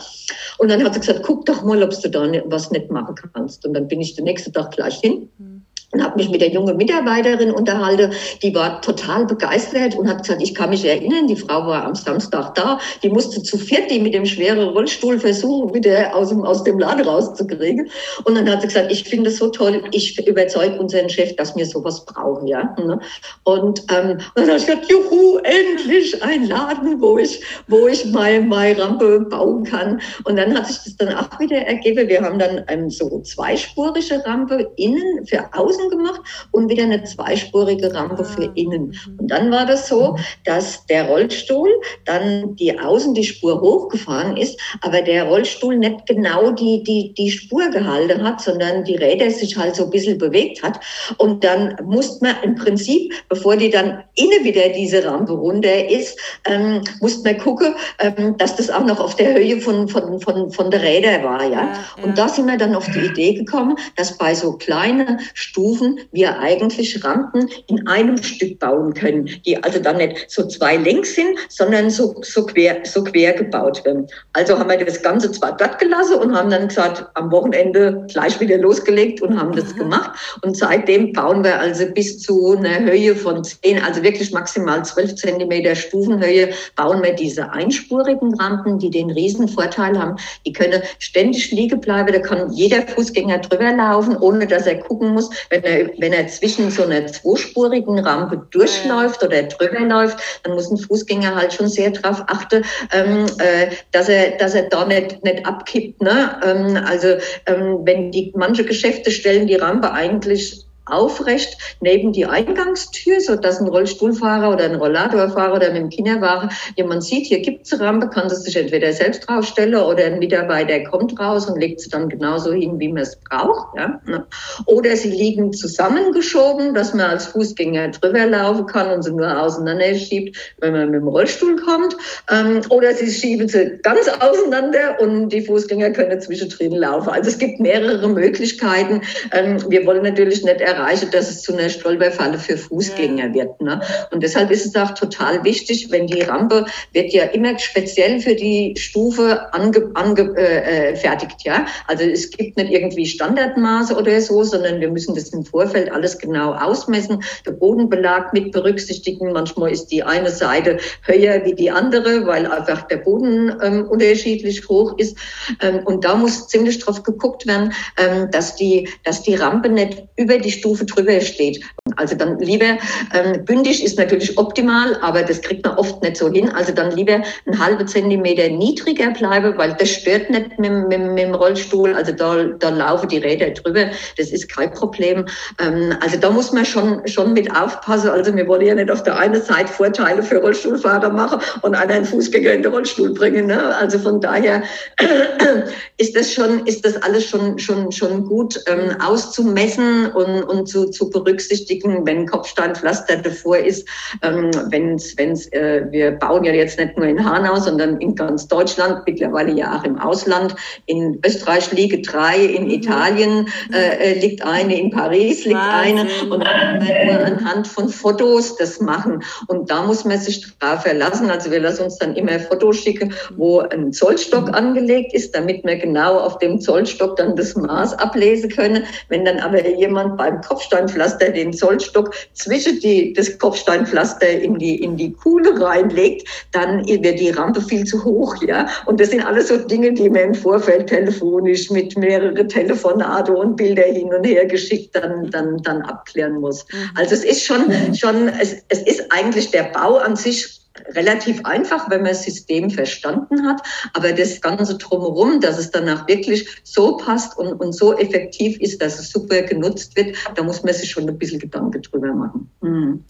[0.59, 3.65] Und dann hat sie gesagt, guck doch mal, ob du da was nicht machen kannst.
[3.65, 5.29] Und dann bin ich den nächsten Tag gleich hin.
[5.39, 5.52] Mhm
[5.93, 10.41] und habe mich mit der jungen Mitarbeiterin unterhalten, die war total begeistert und hat gesagt,
[10.41, 13.99] ich kann mich erinnern, die Frau war am Samstag da, die musste zu viert die
[13.99, 17.89] mit dem schweren Rollstuhl versuchen, wieder aus dem, aus dem Laden rauszukriegen.
[18.23, 21.55] Und dann hat sie gesagt, ich finde es so toll, ich überzeuge unseren Chef, dass
[21.55, 22.47] wir sowas brauchen.
[22.47, 22.75] ja.
[22.77, 22.99] Ne?
[23.43, 28.05] Und, ähm, und dann habe ich gesagt, juhu, endlich ein Laden, wo ich, wo ich
[28.05, 30.01] meine, meine Rampe bauen kann.
[30.23, 32.07] Und dann hat sich das dann auch wieder ergeben.
[32.07, 37.03] Wir haben dann ähm, so zweispurige Rampe innen für außen außen gemacht und wieder eine
[37.03, 38.51] zweispurige Rampe für ah.
[38.55, 38.97] innen.
[39.17, 41.69] Und dann war das so, dass der Rollstuhl
[42.05, 47.31] dann die außen die Spur hochgefahren ist, aber der Rollstuhl nicht genau die, die, die
[47.31, 50.79] Spur gehalten hat, sondern die Räder sich halt so ein bisschen bewegt hat.
[51.17, 56.17] Und dann musste man im Prinzip, bevor die dann innen wieder diese Rampe runter ist,
[56.45, 60.51] ähm, musste man gucken, ähm, dass das auch noch auf der Höhe von, von, von,
[60.51, 61.43] von der Räder war.
[61.43, 61.49] Ja?
[61.51, 62.03] ja, ja.
[62.03, 65.99] Und da sind wir dann auf die Idee gekommen, dass bei so kleinen Stufen Stufen
[66.11, 71.15] wir eigentlich Rampen in einem Stück bauen können, die also dann nicht so zwei längs
[71.15, 74.07] sind, sondern so, so, quer, so quer gebaut werden.
[74.33, 78.39] Also haben wir das Ganze zwar glatt gelassen und haben dann gesagt, am Wochenende gleich
[78.39, 80.11] wieder losgelegt und haben das gemacht.
[80.43, 85.15] Und seitdem bauen wir also bis zu einer Höhe von zehn, also wirklich maximal zwölf
[85.15, 90.17] Zentimeter Stufenhöhe, bauen wir diese einspurigen Rampen, die den Riesenvorteil haben.
[90.45, 95.13] Die können ständig liegen bleiben, da kann jeder Fußgänger drüber laufen, ohne dass er gucken
[95.13, 100.17] muss, wenn wenn er, wenn er zwischen so einer zweispurigen Rampe durchläuft oder drüber läuft,
[100.43, 104.63] dann muss ein Fußgänger halt schon sehr darauf achten, ähm, äh, dass er, dass er
[104.63, 106.01] da nicht, nicht abkippt.
[106.01, 106.39] Ne?
[106.45, 113.21] Ähm, also ähm, wenn die manche Geschäfte stellen die Rampe eigentlich aufrecht neben die Eingangstür,
[113.21, 117.71] so dass ein Rollstuhlfahrer oder ein Rollatorfahrer oder mit dem Kinderwagen jemand sieht, hier gibt's
[117.73, 121.79] eine Rampe, kann das sich entweder selbst draufstellen oder ein Mitarbeiter kommt raus und legt
[121.79, 123.77] sie dann genauso hin, wie man es braucht.
[123.77, 124.01] Ja?
[124.05, 124.25] Ne?
[124.65, 129.95] Oder sie liegen zusammengeschoben, dass man als Fußgänger drüber laufen kann und sie nur auseinander
[129.95, 131.95] schiebt, wenn man mit dem Rollstuhl kommt.
[132.31, 137.09] Ähm, oder sie schieben sie ganz auseinander und die Fußgänger können zwischendrin laufen.
[137.09, 139.01] Also es gibt mehrere Möglichkeiten.
[139.31, 143.61] Ähm, wir wollen natürlich nicht erreiche, dass es zu einer Stolperfalle für Fußgänger wird.
[143.61, 143.81] Ne?
[144.11, 148.35] Und deshalb ist es auch total wichtig, wenn die Rampe wird ja immer speziell für
[148.35, 149.93] die Stufe angefertigt.
[149.95, 151.65] Ange, äh, fertigt, ja?
[151.87, 156.17] Also es gibt nicht irgendwie Standardmaße oder so, sondern wir müssen das im Vorfeld alles
[156.17, 159.31] genau ausmessen, der Bodenbelag mit berücksichtigen.
[159.31, 164.67] Manchmal ist die eine Seite höher wie die andere, weil einfach der Boden ähm, unterschiedlich
[164.67, 165.17] hoch ist.
[165.61, 170.03] Ähm, und da muss ziemlich drauf geguckt werden, ähm, dass die, dass die Rampe nicht
[170.15, 171.61] über die Stufe drüber steht.
[171.97, 172.77] Also dann lieber,
[173.13, 176.49] ähm, bündig ist natürlich optimal, aber das kriegt man oft nicht so hin.
[176.49, 181.19] Also dann lieber einen halben Zentimeter niedriger bleiben, weil das stört nicht mit, mit, mit
[181.19, 181.93] dem Rollstuhl.
[181.93, 183.87] Also da, da laufen die Räder drüber.
[184.17, 185.25] Das ist kein Problem.
[185.59, 188.09] Ähm, also da muss man schon, schon mit aufpassen.
[188.09, 192.05] Also wir wollen ja nicht auf der einen Seite Vorteile für Rollstuhlfahrer machen und einen
[192.05, 193.47] Fußgänger in den Rollstuhl bringen.
[193.47, 193.75] Ne?
[193.75, 194.63] Also von daher
[195.97, 200.89] ist das schon, ist das alles schon, schon, schon gut ähm, auszumessen und, und zu,
[200.89, 203.87] zu berücksichtigen, wenn Kopfsteinpflaster davor ist,
[204.21, 208.47] ähm, wenn's, wenn's, äh, wir bauen ja jetzt nicht nur in Hanau, sondern in ganz
[208.47, 210.55] Deutschland, mittlerweile ja auch im Ausland.
[210.85, 212.71] In Österreich liegen drei, in mhm.
[212.71, 215.97] Italien äh, äh, liegt eine, in Paris liegt Wahnsinn.
[215.99, 219.23] eine und dann wir anhand von Fotos das machen.
[219.47, 221.29] Und da muss man sich drauf verlassen.
[221.29, 225.77] Also wir lassen uns dann immer Fotos schicken, wo ein Zollstock angelegt ist, damit wir
[225.77, 228.83] genau auf dem Zollstock dann das Maß ablesen können.
[229.09, 234.97] Wenn dann aber jemand beim Kopfsteinpflaster den Zollstock zwischen die, das Kopfsteinpflaster in die, in
[234.97, 238.67] die Kuhle reinlegt, dann wird die Rampe viel zu hoch, ja.
[238.85, 243.55] Und das sind alles so Dinge, die man im Vorfeld telefonisch mit mehreren Telefonate und
[243.55, 246.65] Bilder hin und her geschickt dann, dann, dann abklären muss.
[246.71, 246.89] Mhm.
[246.95, 250.62] Also es ist schon, schon, es, es ist eigentlich der Bau an sich
[250.95, 253.61] relativ einfach, wenn man das System verstanden hat.
[253.93, 258.81] Aber das Ganze drumherum, dass es danach wirklich so passt und, und so effektiv ist,
[258.81, 262.49] dass es super genutzt wird, da muss man sich schon ein bisschen Gedanken drüber machen.
[262.61, 263.03] Mhm.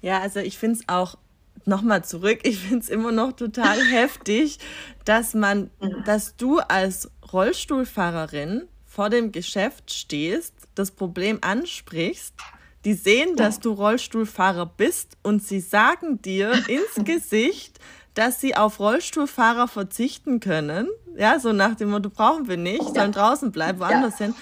[0.00, 1.16] Ja, also ich finde es auch
[1.64, 4.58] nochmal zurück, ich finde es immer noch total heftig,
[5.04, 5.70] dass man,
[6.04, 12.34] dass du als Rollstuhlfahrerin vor dem Geschäft stehst, das Problem ansprichst
[12.84, 17.78] die sehen, dass du Rollstuhlfahrer bist und sie sagen dir ins Gesicht,
[18.14, 20.88] dass sie auf Rollstuhlfahrer verzichten können.
[21.16, 24.26] Ja, so nach dem Motto, brauchen wir nicht, sollen draußen bleiben, woanders ja.
[24.26, 24.34] hin.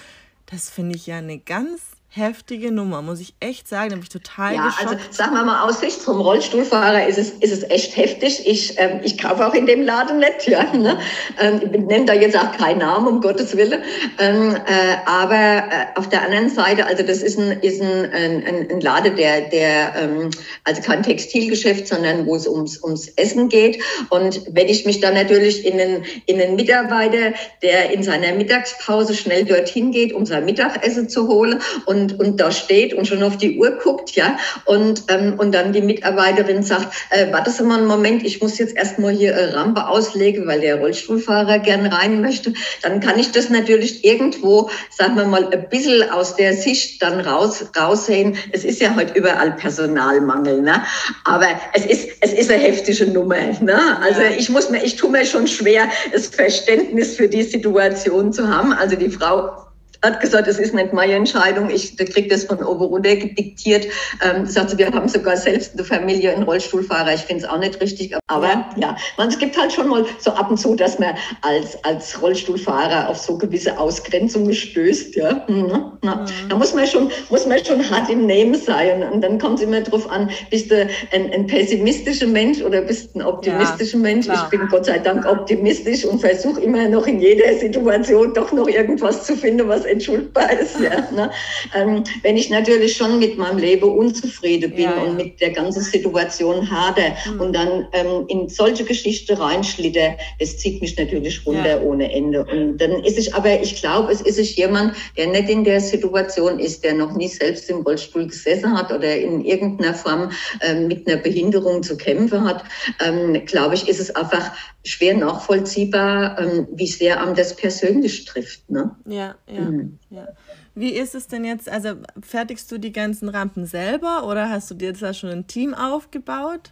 [0.45, 1.81] Das finde ich ja eine ganz
[2.17, 3.89] heftige Nummer, muss ich echt sagen.
[3.89, 4.87] Da bin ich total ja, geschockt.
[4.87, 8.45] Also sagen wir mal aus Sicht vom Rollstuhlfahrer ist es, ist es echt heftig.
[8.45, 10.63] Ich, ähm, ich kaufe auch in dem Laden nicht, ja.
[10.73, 10.97] Ne?
[11.39, 13.81] Ähm, ich nenne da jetzt auch keinen Namen, um Gottes Willen.
[14.19, 18.69] Ähm, äh, aber äh, auf der anderen Seite, also das ist ein, ist ein, ein,
[18.71, 20.31] ein Laden, der, der ähm,
[20.63, 23.81] also kein Textilgeschäft, sondern wo es ums, ums Essen geht.
[24.09, 29.13] Und wenn ich mich dann natürlich in einen, in einen Mitarbeiter, der in seiner Mittagspause
[29.13, 33.23] schnell dorthin geht, um sein Mittagessen zu holen und und, und da steht und schon
[33.23, 37.79] auf die Uhr guckt, ja, und, ähm, und dann die Mitarbeiterin sagt, äh, warte mal
[37.79, 42.21] einen Moment, ich muss jetzt erstmal hier äh, Rampe auslegen, weil der Rollstuhlfahrer gern rein
[42.21, 47.01] möchte, dann kann ich das natürlich irgendwo, sagen wir mal, ein bisschen aus der Sicht
[47.01, 48.35] dann raus, raussehen.
[48.51, 50.83] Es ist ja heute überall Personalmangel, ne?
[51.25, 53.37] aber es ist, es ist eine heftige Nummer.
[53.61, 53.97] Ne?
[54.01, 58.47] Also ich muss mir, ich tue mir schon schwer, das Verständnis für die Situation zu
[58.47, 58.73] haben.
[58.73, 59.66] Also die Frau
[60.03, 63.87] hat gesagt, es ist nicht meine Entscheidung, ich kriege das von oben runter diktiert.
[64.23, 67.13] Ähm, sagt wir haben sogar selbst eine Familie einen Rollstuhlfahrer.
[67.13, 70.05] Ich finde es auch nicht richtig, aber ja, ja man, es gibt halt schon mal
[70.19, 75.15] so ab und zu, dass man als, als Rollstuhlfahrer auf so gewisse Ausgrenzungen stößt.
[75.15, 75.45] Ja?
[75.47, 75.91] Mhm.
[76.03, 76.25] Mhm.
[76.49, 79.03] Da muss man, schon, muss man schon hart im Nehmen sein.
[79.03, 83.13] Und dann kommt es immer darauf an, bist du ein, ein pessimistischer Mensch oder bist
[83.13, 84.25] du ein optimistischer ja, Mensch?
[84.25, 84.49] Klar.
[84.51, 88.67] Ich bin Gott sei Dank optimistisch und versuche immer noch in jeder Situation doch noch
[88.67, 90.79] irgendwas zu finden, was entschuldbar ist.
[90.79, 91.31] Ja, ne?
[91.75, 95.03] ähm, wenn ich natürlich schon mit meinem Leben unzufrieden bin ja, ja.
[95.03, 97.41] und mit der ganzen Situation hader mhm.
[97.41, 102.45] und dann ähm, in solche Geschichten reinschlitter, das zieht mich natürlich runter ohne Ende.
[102.45, 105.81] Und dann ist es aber, ich glaube, es ist es jemand, der nicht in der
[105.81, 110.87] Situation ist, der noch nie selbst im Rollstuhl gesessen hat oder in irgendeiner Form ähm,
[110.87, 112.63] mit einer Behinderung zu kämpfen hat,
[113.05, 114.51] ähm, glaube ich, ist es einfach
[114.87, 118.69] schwer nachvollziehbar, ähm, wie sehr einem das persönlich trifft.
[118.69, 118.95] Ne?
[119.05, 119.61] Ja, ja.
[119.61, 119.99] Mhm.
[120.09, 120.27] Ja.
[120.75, 121.69] Wie ist es denn jetzt?
[121.69, 125.47] Also fertigst du die ganzen Rampen selber oder hast du dir jetzt da schon ein
[125.47, 126.71] Team aufgebaut?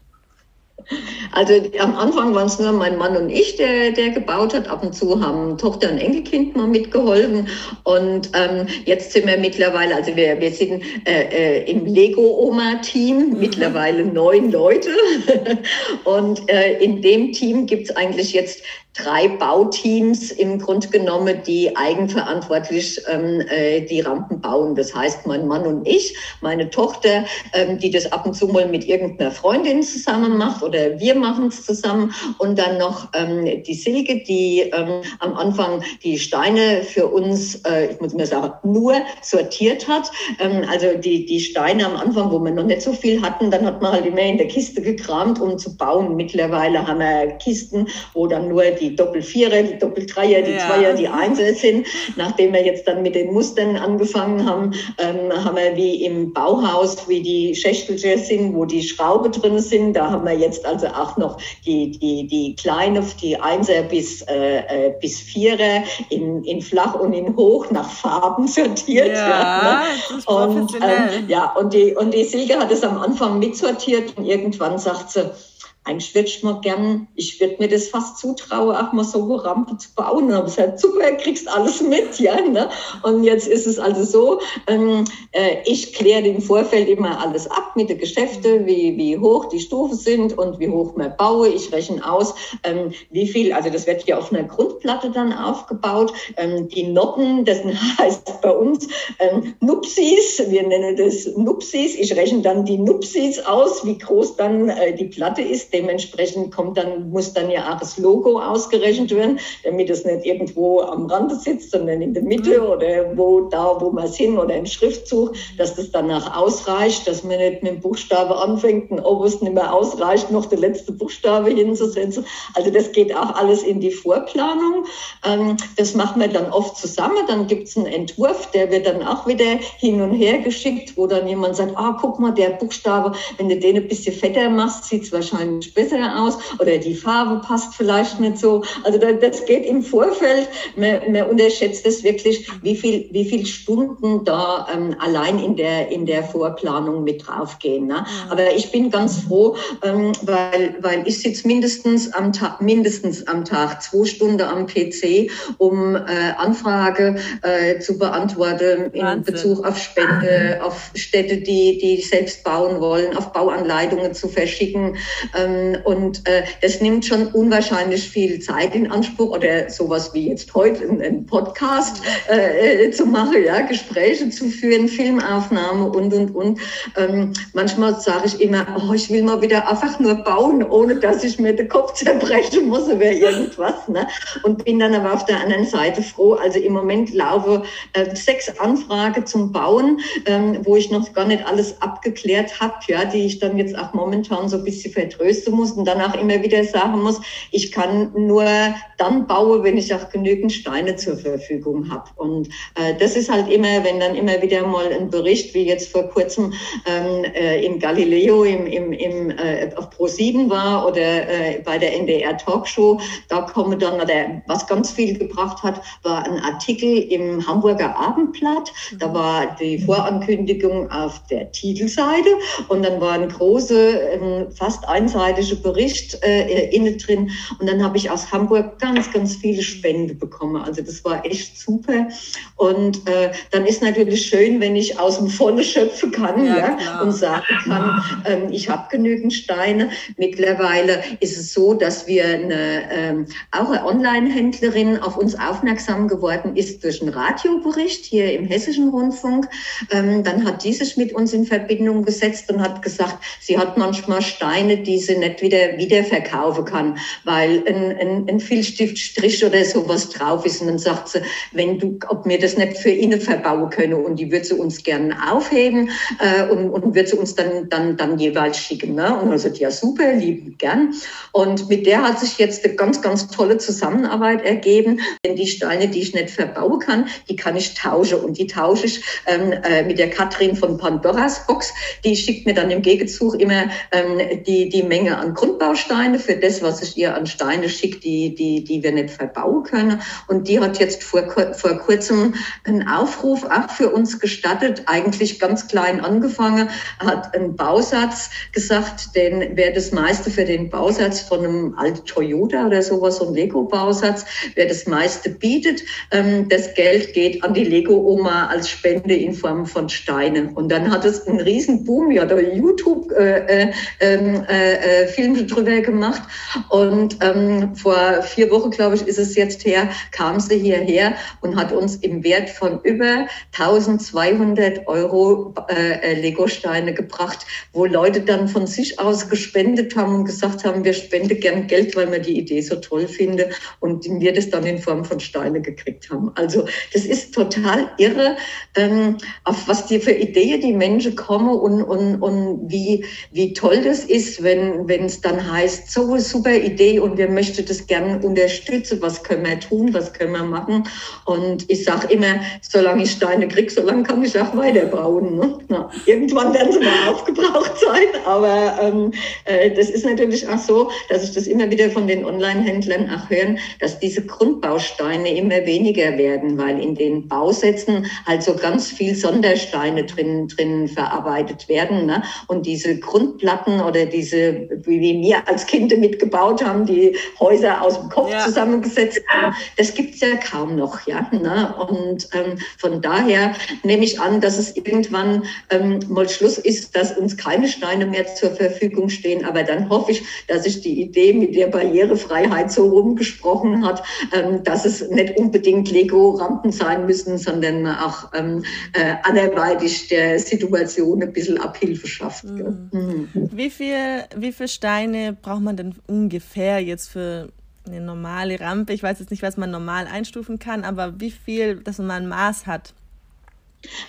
[1.32, 4.68] Also am Anfang waren es nur mein Mann und ich, der, der gebaut hat.
[4.68, 7.48] Ab und zu haben Tochter und Enkelkind mal mitgeholfen.
[7.84, 13.40] Und ähm, jetzt sind wir mittlerweile, also wir, wir sind äh, äh, im Lego-Oma-Team, mhm.
[13.40, 14.90] mittlerweile neun Leute.
[16.04, 18.62] und äh, in dem Team gibt es eigentlich jetzt
[18.98, 24.76] drei Bauteams im Grunde genommen, die eigenverantwortlich ähm, äh, die Rampen bauen.
[24.76, 28.68] Das heißt, mein Mann und ich, meine Tochter, ähm, die das ab und zu mal
[28.68, 33.74] mit irgendeiner Freundin zusammen macht oder wir machen es zusammen und dann noch ähm, die
[33.74, 38.96] Silke, die ähm, am Anfang die Steine für uns, äh, ich muss mir sagen, nur
[39.22, 40.10] sortiert hat.
[40.40, 43.66] Ähm, also die, die Steine am Anfang, wo wir noch nicht so viel hatten, dann
[43.66, 46.16] hat man halt immer in der Kiste gekramt, um zu bauen.
[46.16, 50.60] Mittlerweile haben wir Kisten, wo dann nur die die Doppel-Vierer, die Doppel-Dreier, die ja.
[50.60, 51.88] Zweier, die Einser sind.
[52.16, 57.08] Nachdem wir jetzt dann mit den Mustern angefangen haben, ähm, haben wir wie im Bauhaus,
[57.08, 59.94] wie die Schächtelchen sind, wo die Schraube drin sind.
[59.94, 64.60] Da haben wir jetzt also auch noch die, die, die kleine, die Einser bis, äh,
[64.60, 69.08] äh bis Vierer in, in flach und in hoch nach Farben sortiert.
[69.08, 70.24] Ja, ja ne?
[70.26, 74.78] und, ähm, ja, und die, und die Silke hat es am Anfang mitsortiert und irgendwann
[74.78, 75.32] sagt sie,
[75.86, 79.44] eigentlich würde ich mal gern, ich würde mir das fast zutrauen, auch mal so eine
[79.44, 80.26] Rampe zu bauen.
[80.26, 82.42] Und habe gesagt, super, kriegst alles mit, ja.
[82.42, 82.70] Ne?
[83.04, 87.74] Und jetzt ist es also so, ähm, äh, ich kläre im Vorfeld immer alles ab
[87.76, 91.50] mit den Geschäften, wie, wie hoch die Stufen sind und wie hoch man baue.
[91.50, 96.12] Ich rechne aus, ähm, wie viel, also das wird ja auf einer Grundplatte dann aufgebaut.
[96.38, 97.60] Ähm, die Noppen, das
[98.00, 98.88] heißt bei uns
[99.20, 101.94] ähm, Nupsis, wir nennen das Nupsis.
[101.94, 106.78] Ich rechne dann die Nupsis aus, wie groß dann äh, die Platte ist Dementsprechend kommt
[106.78, 111.36] dann, muss dann ja auch das Logo ausgerechnet werden, damit es nicht irgendwo am Rande
[111.36, 112.68] sitzt, sondern in der Mitte mhm.
[112.68, 117.26] oder wo, da, wo man es hin oder ein Schriftzug, dass das danach ausreicht, dass
[117.26, 120.94] man nicht mit dem Buchstabe anfängt und ob es nicht mehr ausreicht, noch der letzte
[120.94, 122.26] Buchstabe hinzusetzen.
[122.54, 124.86] Also das geht auch alles in die Vorplanung.
[125.26, 127.18] Ähm, das machen wir dann oft zusammen.
[127.28, 131.06] Dann gibt es einen Entwurf, der wird dann auch wieder hin und her geschickt, wo
[131.06, 134.86] dann jemand sagt, ah, guck mal, der Buchstabe, wenn du den ein bisschen fetter machst,
[134.86, 138.64] sieht es wahrscheinlich besser aus oder die Farbe passt vielleicht nicht so.
[138.84, 140.48] Also das geht im Vorfeld.
[140.76, 145.90] Man, man unterschätzt es wirklich, wie viel, wie viel Stunden da ähm, allein in der,
[145.90, 147.88] in der Vorplanung mit draufgehen.
[147.88, 148.06] Ne?
[148.30, 153.46] Aber ich bin ganz froh, ähm, weil, weil ich sitze mindestens am Tag, mindestens am
[153.46, 156.00] Tag zwei Stunden am PC, um äh,
[156.38, 159.34] Anfrage äh, zu beantworten in Wahnsinn.
[159.34, 164.98] Bezug auf Spende, auf Städte, die, die selbst bauen wollen, auf Bauanleitungen zu verschicken.
[165.38, 170.30] Ähm, ähm, und äh, das nimmt schon unwahrscheinlich viel Zeit in Anspruch oder sowas wie
[170.30, 176.36] jetzt heute einen Podcast äh, äh, zu machen, ja, Gespräche zu führen, Filmaufnahme und, und,
[176.36, 176.60] und.
[176.98, 181.24] Ähm, manchmal sage ich immer, oh, ich will mal wieder einfach nur bauen, ohne dass
[181.24, 183.88] ich mir den Kopf zerbrechen muss oder irgendwas.
[183.88, 184.08] Ne?
[184.44, 186.34] Und bin dann aber auf der anderen Seite froh.
[186.34, 187.64] Also im Moment laufe
[187.94, 193.06] äh, sechs Anfragen zum Bauen, ähm, wo ich noch gar nicht alles abgeklärt habe, ja,
[193.06, 196.42] die ich dann jetzt auch momentan so ein bisschen vertröste leisten muss und danach immer
[196.42, 198.46] wieder sagen muss, ich kann nur
[198.98, 202.10] dann bauen, wenn ich auch genügend Steine zur Verfügung habe.
[202.16, 205.92] Und äh, das ist halt immer, wenn dann immer wieder mal ein Bericht, wie jetzt
[205.92, 206.54] vor kurzem
[206.86, 211.94] ähm, äh, im Galileo im, im, im, äh, auf Pro7 war oder äh, bei der
[211.96, 217.46] NDR Talkshow, da kommen dann, oder was ganz viel gebracht hat, war ein Artikel im
[217.46, 218.72] Hamburger Abendblatt.
[219.00, 222.30] Da war die Vorankündigung auf der Titelseite
[222.70, 227.32] und dann war ein großer, ähm, fast einseitig mittelalterliche Bericht äh, innen drin.
[227.60, 230.62] Und dann habe ich aus Hamburg ganz, ganz viele Spenden bekommen.
[230.62, 232.08] Also das war echt super.
[232.56, 237.02] Und äh, dann ist natürlich schön, wenn ich aus dem Vollen schöpfen kann ja, ja
[237.02, 239.90] und sagen kann, ähm, ich habe genügend Steine.
[240.18, 246.56] Mittlerweile ist es so, dass wir eine, ähm, auch eine Online-Händlerin auf uns aufmerksam geworden
[246.56, 249.48] ist durch einen Radiobericht hier im Hessischen Rundfunk.
[249.92, 253.78] Ähm, dann hat die sich mit uns in Verbindung gesetzt und hat gesagt, sie hat
[253.78, 260.10] manchmal Steine, die sie nicht wieder wiederverkaufen kann, weil ein, ein, ein Filzstiftstrich oder sowas
[260.10, 260.62] drauf ist.
[260.62, 264.18] Und dann sagt sie, wenn du, ob wir das nicht für ihnen verbauen können und
[264.18, 268.20] die würde sie uns gerne aufheben äh, und, und wird sie uns dann, dann, dann
[268.20, 268.96] jeweils schicken.
[268.96, 269.18] Ne?
[269.20, 270.94] Und dann sagt, ja super, lieben gern.
[271.32, 275.00] Und mit der hat sich jetzt eine ganz, ganz tolle Zusammenarbeit ergeben.
[275.26, 278.20] Denn die Steine, die ich nicht verbauen kann, die kann ich tauschen.
[278.20, 281.74] Und die tausche ich ähm, äh, mit der Katrin von Pandoras Box.
[282.04, 286.36] Die schickt mir dann im Gegenzug immer ähm, die, die Menge Menge an Grundbausteine für
[286.36, 290.02] das, was ich ihr an Steine schickt, die, die, die wir nicht verbauen können.
[290.28, 295.68] Und die hat jetzt vor, vor kurzem einen Aufruf auch für uns gestattet, eigentlich ganz
[295.68, 301.76] klein angefangen, hat einen Bausatz gesagt, denn wer das meiste für den Bausatz von einem
[301.78, 307.44] alten Toyota oder sowas, so ein Lego-Bausatz, wer das meiste bietet, ähm, das Geld geht
[307.44, 310.50] an die Lego-Oma als Spende in Form von Steinen.
[310.50, 315.08] Und dann hat es einen riesen Boom, ja, der YouTube äh, äh, ähm, äh, äh,
[315.08, 316.24] Filme drüber gemacht.
[316.70, 321.56] Und ähm, vor vier Wochen, glaube ich, ist es jetzt her, kam sie hierher und
[321.56, 323.28] hat uns im Wert von über
[323.58, 330.26] 1200 Euro äh, äh, Lego-Steine gebracht, wo Leute dann von sich aus gespendet haben und
[330.26, 334.34] gesagt haben, wir spenden gern Geld, weil wir die Idee so toll finden und wir
[334.34, 336.32] das dann in Form von Steine gekriegt haben.
[336.36, 338.38] Also das ist total irre,
[338.76, 343.82] ähm, auf was die für Ideen die Menschen kommen und, und, und wie, wie toll
[343.84, 348.20] das ist, wenn Wenn es dann heißt, so super Idee und wir möchten das gerne
[348.26, 350.84] unterstützen, was können wir tun, was können wir machen?
[351.26, 355.36] Und ich sage immer, solange ich Steine kriege, solange kann ich auch weiterbauen.
[355.38, 355.58] Ne?
[355.68, 359.12] Na, irgendwann werden sie mal aufgebraucht sein, aber ähm,
[359.46, 363.30] äh, das ist natürlich auch so, dass ich das immer wieder von den Online-Händlern auch
[363.30, 369.16] hören, dass diese Grundbausteine immer weniger werden, weil in den Bausätzen halt so ganz viel
[369.16, 372.06] Sondersteine drin, drin verarbeitet werden.
[372.06, 372.24] Ne?
[372.48, 378.10] Und diese Grundplatten oder diese, wie wir als Kinder mitgebaut haben, die Häuser aus dem
[378.10, 378.40] Kopf ja.
[378.40, 381.06] zusammengesetzt haben, das gibt's ja kaum noch.
[381.08, 381.30] Ja?
[381.32, 381.74] Ne?
[381.90, 387.18] Und ähm, von daher nehme ich an, dass es irgendwann ähm, mal Schluss ist, dass
[387.18, 389.46] uns keine Steine mehr zur Verfügung stehen.
[389.46, 394.04] Aber dann hoffe ich, dass sich die Idee mit der Barrierefreiheit so rumgesprochen hat,
[394.34, 398.64] ähm, dass es nicht unbedingt Lego-Rampen sein müssen, sondern auch ähm,
[398.94, 402.46] äh, anderweitig der Situation ein bisschen Abhilfe schafft.
[402.46, 402.90] Mhm.
[402.92, 403.50] Mhm.
[403.52, 407.50] Wie viel, wie viele Steine braucht man denn ungefähr jetzt für
[407.86, 408.94] eine normale Rampe?
[408.94, 412.28] Ich weiß jetzt nicht, was man normal einstufen kann, aber wie viel, dass man ein
[412.28, 412.94] Maß hat?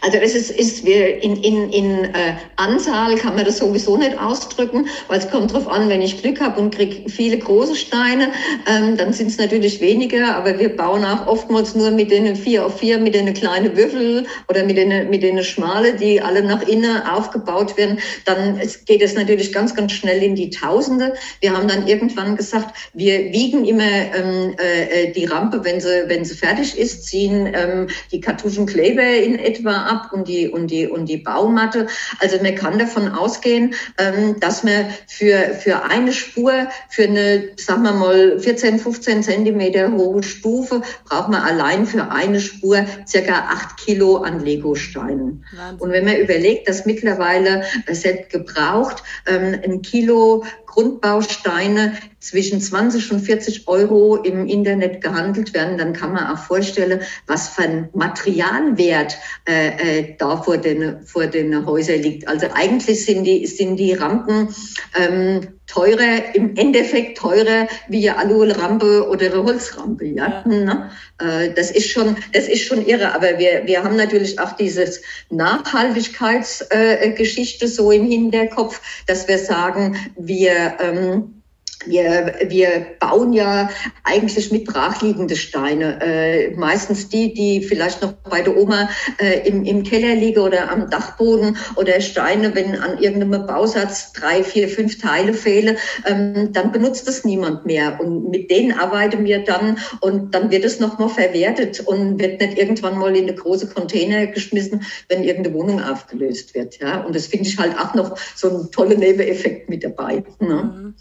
[0.01, 4.19] Also das ist, ist wir in, in, in äh, Anzahl kann man das sowieso nicht
[4.19, 8.31] ausdrücken, weil es kommt darauf an, wenn ich Glück habe und kriege viele große Steine,
[8.69, 12.67] ähm, dann sind es natürlich weniger, aber wir bauen auch oftmals nur mit denen vier
[12.67, 16.63] auf vier, mit denen kleinen Würfel oder mit denen, mit denen schmale, die alle nach
[16.63, 17.99] innen aufgebaut werden.
[18.25, 21.15] Dann geht es natürlich ganz, ganz schnell in die Tausende.
[21.41, 26.25] Wir haben dann irgendwann gesagt, wir wiegen immer ähm, äh, die Rampe, wenn sie, wenn
[26.25, 30.87] sie fertig ist, ziehen ähm, die Kartuschenkleber in etwa etwa ab und die, und die,
[30.87, 31.87] und die Baumatte.
[32.21, 36.53] Also man kann davon ausgehen, ähm, dass man für, für eine Spur,
[36.89, 42.41] für eine, sagen wir mal, 14, 15 Zentimeter hohe Stufe, braucht man allein für eine
[42.41, 45.45] Spur circa acht Kilo an Legosteinen.
[45.79, 50.45] Und wenn man überlegt, dass mittlerweile selbst gebraucht ähm, ein Kilo
[50.77, 57.01] Grundbausteine zwischen 20 und 40 Euro im Internet gehandelt werden, dann kann man auch vorstellen,
[57.27, 59.17] was für ein Materialwert
[59.49, 62.29] äh, äh, da vor den, vor den Häusern liegt.
[62.29, 64.55] Also eigentlich sind die, sind die Rampen
[64.99, 70.07] ähm, teurer, im Endeffekt teurer wie eine Alurampe oder eine Holzrampe.
[70.07, 70.43] Ja?
[70.45, 70.49] ja.
[70.49, 70.91] Ne?
[71.19, 73.15] Äh, das ist schon, das ist schon irre.
[73.15, 80.77] Aber wir, wir haben natürlich auch dieses Nachhaltigkeitsgeschichte so im Hinterkopf, dass wir sagen, wir,
[80.81, 81.36] ähm,
[81.85, 83.71] wir, wir bauen ja
[84.03, 86.01] eigentlich mit brachliegende Steine.
[86.01, 90.71] Äh, meistens die, die vielleicht noch bei der Oma äh, im, im Keller liegen oder
[90.71, 96.73] am Dachboden oder Steine, wenn an irgendeinem Bausatz drei, vier, fünf Teile fehlen, ähm, dann
[96.73, 98.01] benutzt das niemand mehr.
[98.01, 102.59] Und mit denen arbeiten wir dann und dann wird es nochmal verwertet und wird nicht
[102.59, 106.81] irgendwann mal in eine große Container geschmissen, wenn irgendeine Wohnung aufgelöst wird.
[106.81, 107.03] Ja?
[107.03, 110.25] Und das finde ich halt auch noch so ein toller Nebeneffekt mit dabei.
[110.41, 110.73] Ne?
[110.75, 110.95] Mhm.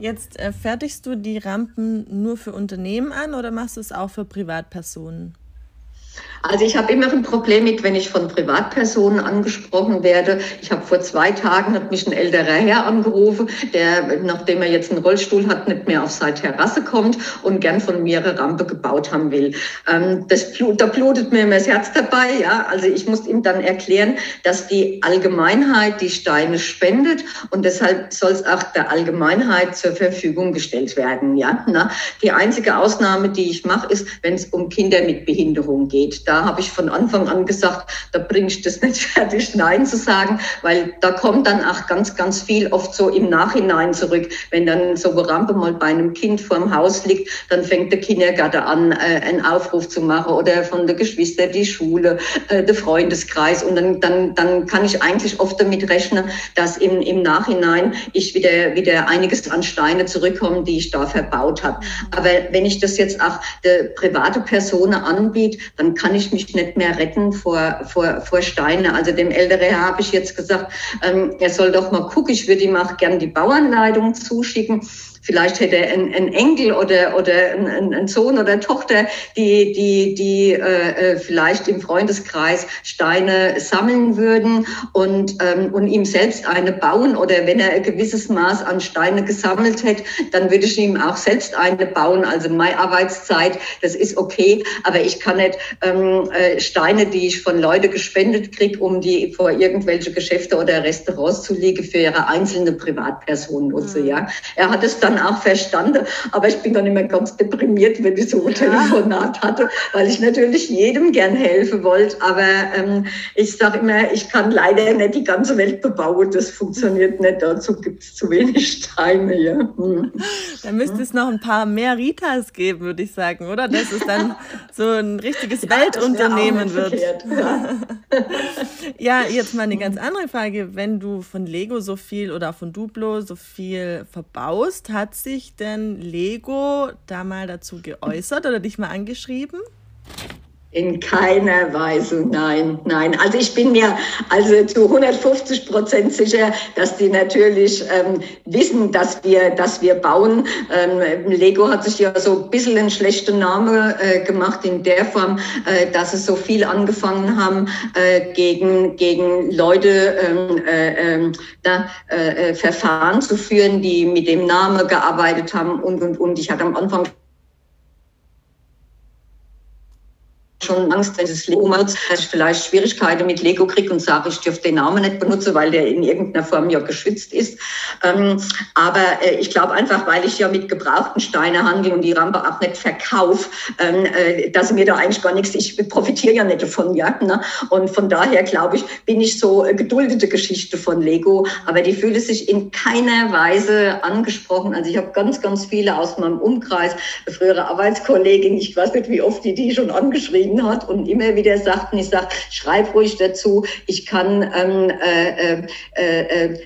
[0.00, 4.08] Jetzt äh, fertigst du die Rampen nur für Unternehmen an oder machst du es auch
[4.08, 5.34] für Privatpersonen?
[6.42, 10.40] Also ich habe immer ein Problem mit, wenn ich von Privatpersonen angesprochen werde.
[10.62, 14.90] Ich habe vor zwei Tagen hat mich ein älterer Herr angerufen, der, nachdem er jetzt
[14.90, 18.64] einen Rollstuhl hat, nicht mehr auf seine Terrasse kommt und gern von mir eine Rampe
[18.64, 19.54] gebaut haben will.
[19.86, 22.40] Ähm, das, da blutet mir immer das Herz dabei.
[22.40, 28.14] Ja, also ich muss ihm dann erklären, dass die Allgemeinheit die Steine spendet und deshalb
[28.14, 31.36] soll es auch der Allgemeinheit zur Verfügung gestellt werden.
[31.36, 31.90] Ja, na,
[32.22, 36.44] die einzige Ausnahme, die ich mache, ist, wenn es um Kinder mit Behinderung geht da
[36.44, 40.38] habe ich von Anfang an gesagt, da bringe ich das nicht fertig, Nein zu sagen,
[40.62, 44.28] weil da kommt dann auch ganz, ganz viel oft so im Nachhinein zurück.
[44.50, 47.90] Wenn dann so eine Rampe mal bei einem Kind vor dem Haus liegt, dann fängt
[47.90, 52.18] der Kindergarten an, äh, einen Aufruf zu machen oder von der Geschwister die Schule,
[52.48, 53.64] äh, der Freundeskreis.
[53.64, 58.36] Und dann, dann, dann kann ich eigentlich oft damit rechnen, dass im, im Nachhinein ich
[58.36, 61.80] wieder, wieder einiges an Steine zurückkomme, die ich da verbaut habe.
[62.16, 66.54] Aber wenn ich das jetzt auch der private Personen anbiete, dann kann ich ich mich
[66.54, 68.94] nicht mehr retten vor, vor, vor Steine.
[68.94, 72.62] Also dem Ältere habe ich jetzt gesagt, ähm, er soll doch mal gucken, ich würde
[72.62, 74.82] ihm auch gern die Bauanleitung zuschicken.
[75.22, 79.06] Vielleicht hätte er einen, einen Enkel oder, oder einen, einen Sohn oder Tochter,
[79.36, 86.04] die, die, die äh, äh, vielleicht im Freundeskreis Steine sammeln würden und, ähm, und ihm
[86.04, 87.16] selbst eine bauen.
[87.16, 91.16] Oder wenn er ein gewisses Maß an Steine gesammelt hätte, dann würde ich ihm auch
[91.16, 92.24] selbst eine bauen.
[92.24, 94.64] Also meine Arbeitszeit, das ist okay.
[94.84, 99.32] Aber ich kann nicht ähm, äh, Steine, die ich von Leuten gespendet kriege, um die
[99.32, 104.00] vor irgendwelche Geschäfte oder Restaurants zu legen, für ihre einzelne Privatperson nutze.
[104.00, 104.06] Mhm.
[104.06, 106.06] Ja, er hat es dann dann auch verstanden.
[106.32, 110.20] Aber ich bin dann immer ganz deprimiert, wenn ich so ein Telefonat hatte, weil ich
[110.20, 112.16] natürlich jedem gern helfen wollte.
[112.20, 112.42] Aber
[112.76, 116.30] ähm, ich sage immer, ich kann leider nicht die ganze Welt bebauen.
[116.30, 117.42] Das funktioniert nicht.
[117.42, 119.36] Dazu gibt es zu wenig Steine.
[119.36, 119.58] Ja.
[119.76, 120.12] Hm.
[120.62, 123.68] Da müsste es noch ein paar mehr Ritas geben, würde ich sagen, oder?
[123.68, 124.36] Dass es dann
[124.72, 126.94] so ein richtiges ja, Weltunternehmen wird.
[126.94, 127.78] Ja.
[128.98, 130.74] ja, jetzt mal eine ganz andere Frage.
[130.74, 135.98] Wenn du von Lego so viel oder von Duplo so viel verbaust, hat sich denn
[135.98, 139.58] Lego da mal dazu geäußert oder dich mal angeschrieben?
[140.72, 143.18] In keiner Weise, nein, nein.
[143.18, 143.98] Also ich bin mir
[144.28, 150.46] also zu 150 Prozent sicher, dass die natürlich ähm, wissen, dass wir, dass wir bauen.
[150.72, 155.06] Ähm, Lego hat sich ja so ein bisschen einen schlechten Namen äh, gemacht in der
[155.06, 161.32] Form, äh, dass es so viel angefangen haben, äh, gegen, gegen Leute ähm, äh, ähm,
[161.64, 166.38] da, äh, äh, Verfahren zu führen, die mit dem Namen gearbeitet haben und, und, und.
[166.38, 167.08] Ich hatte am Anfang
[170.62, 174.28] schon Angst, wenn es Lego macht, dass ich vielleicht Schwierigkeiten mit Lego kriege und sage,
[174.28, 177.58] ich dürfte den Namen nicht benutzen, weil der in irgendeiner Form ja geschützt ist.
[178.04, 178.40] Ähm,
[178.74, 182.40] aber äh, ich glaube einfach, weil ich ja mit gebrauchten Steinen handle und die Rampe
[182.40, 183.48] auch nicht verkaufe,
[183.78, 187.18] ähm, äh, dass mir da eigentlich gar nichts, ich profitiere ja nicht davon, ja.
[187.22, 187.40] Ne?
[187.70, 191.94] Und von daher glaube ich, bin ich so äh, geduldete Geschichte von Lego, aber die
[191.94, 194.74] fühle sich in keiner Weise angesprochen.
[194.74, 196.92] Also ich habe ganz, ganz viele aus meinem Umkreis,
[197.28, 201.34] frühere Arbeitskollegin, ich weiß nicht, wie oft die die schon angeschrieben geschrieben hat und immer
[201.36, 206.58] wieder sagten, ich sage, schreib ruhig dazu, ich kann ähm, äh, äh, äh,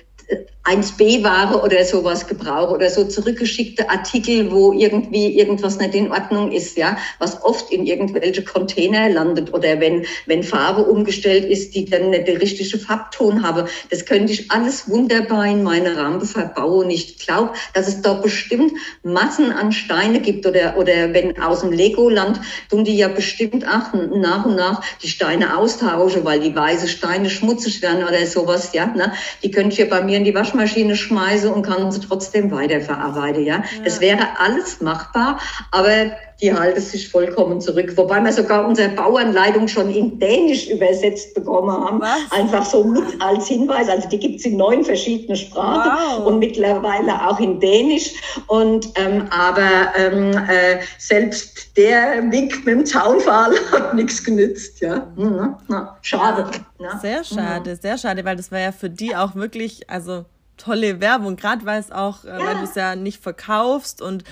[0.65, 6.75] 1b-Ware oder sowas gebrauche oder so zurückgeschickte Artikel, wo irgendwie irgendwas nicht in Ordnung ist,
[6.75, 12.09] ja, was oft in irgendwelche Container landet oder wenn, wenn Farbe umgestellt ist, die dann
[12.09, 13.67] nicht der richtige Farbton habe.
[13.91, 16.89] Das könnte ich alles wunderbar in meine Rampe verbauen.
[16.89, 21.73] Ich glaube, dass es da bestimmt Massen an Steine gibt oder, oder wenn aus dem
[21.73, 22.39] Legoland
[22.71, 27.29] tun die ja bestimmt auch nach und nach die Steine austauschen, weil die weiße Steine
[27.29, 29.13] schmutzig werden oder sowas, ja, ne?
[29.43, 32.51] Die könnte ich ja bei mir in die Waschmaschine Waschmaschine schmeiße und kann sie trotzdem
[32.51, 33.45] weiterverarbeiten.
[33.45, 33.57] Ja?
[33.57, 33.63] ja.
[33.83, 35.39] Das wäre alles machbar,
[35.71, 37.93] aber die halten sich vollkommen zurück.
[37.95, 42.01] Wobei wir sogar unsere Bauanleitung schon in Dänisch übersetzt bekommen haben.
[42.01, 42.31] Was?
[42.31, 43.87] Einfach so mit als Hinweis.
[43.87, 46.25] Also die gibt es in neun verschiedenen Sprachen wow.
[46.25, 48.11] und mittlerweile auch in Dänisch.
[48.47, 54.81] Und ähm, aber ähm, äh, selbst der Wink mit dem Zaunpfahl hat nichts genützt.
[54.81, 55.55] Ja, mhm.
[55.67, 56.47] Na, schade.
[56.79, 56.99] Ja.
[56.99, 57.79] Sehr schade, mhm.
[57.81, 60.25] sehr schade, weil das war ja für die auch wirklich, also
[60.57, 62.39] tolle Werbung, gerade weil es auch, äh, ja.
[62.39, 64.23] weil du es ja nicht verkaufst und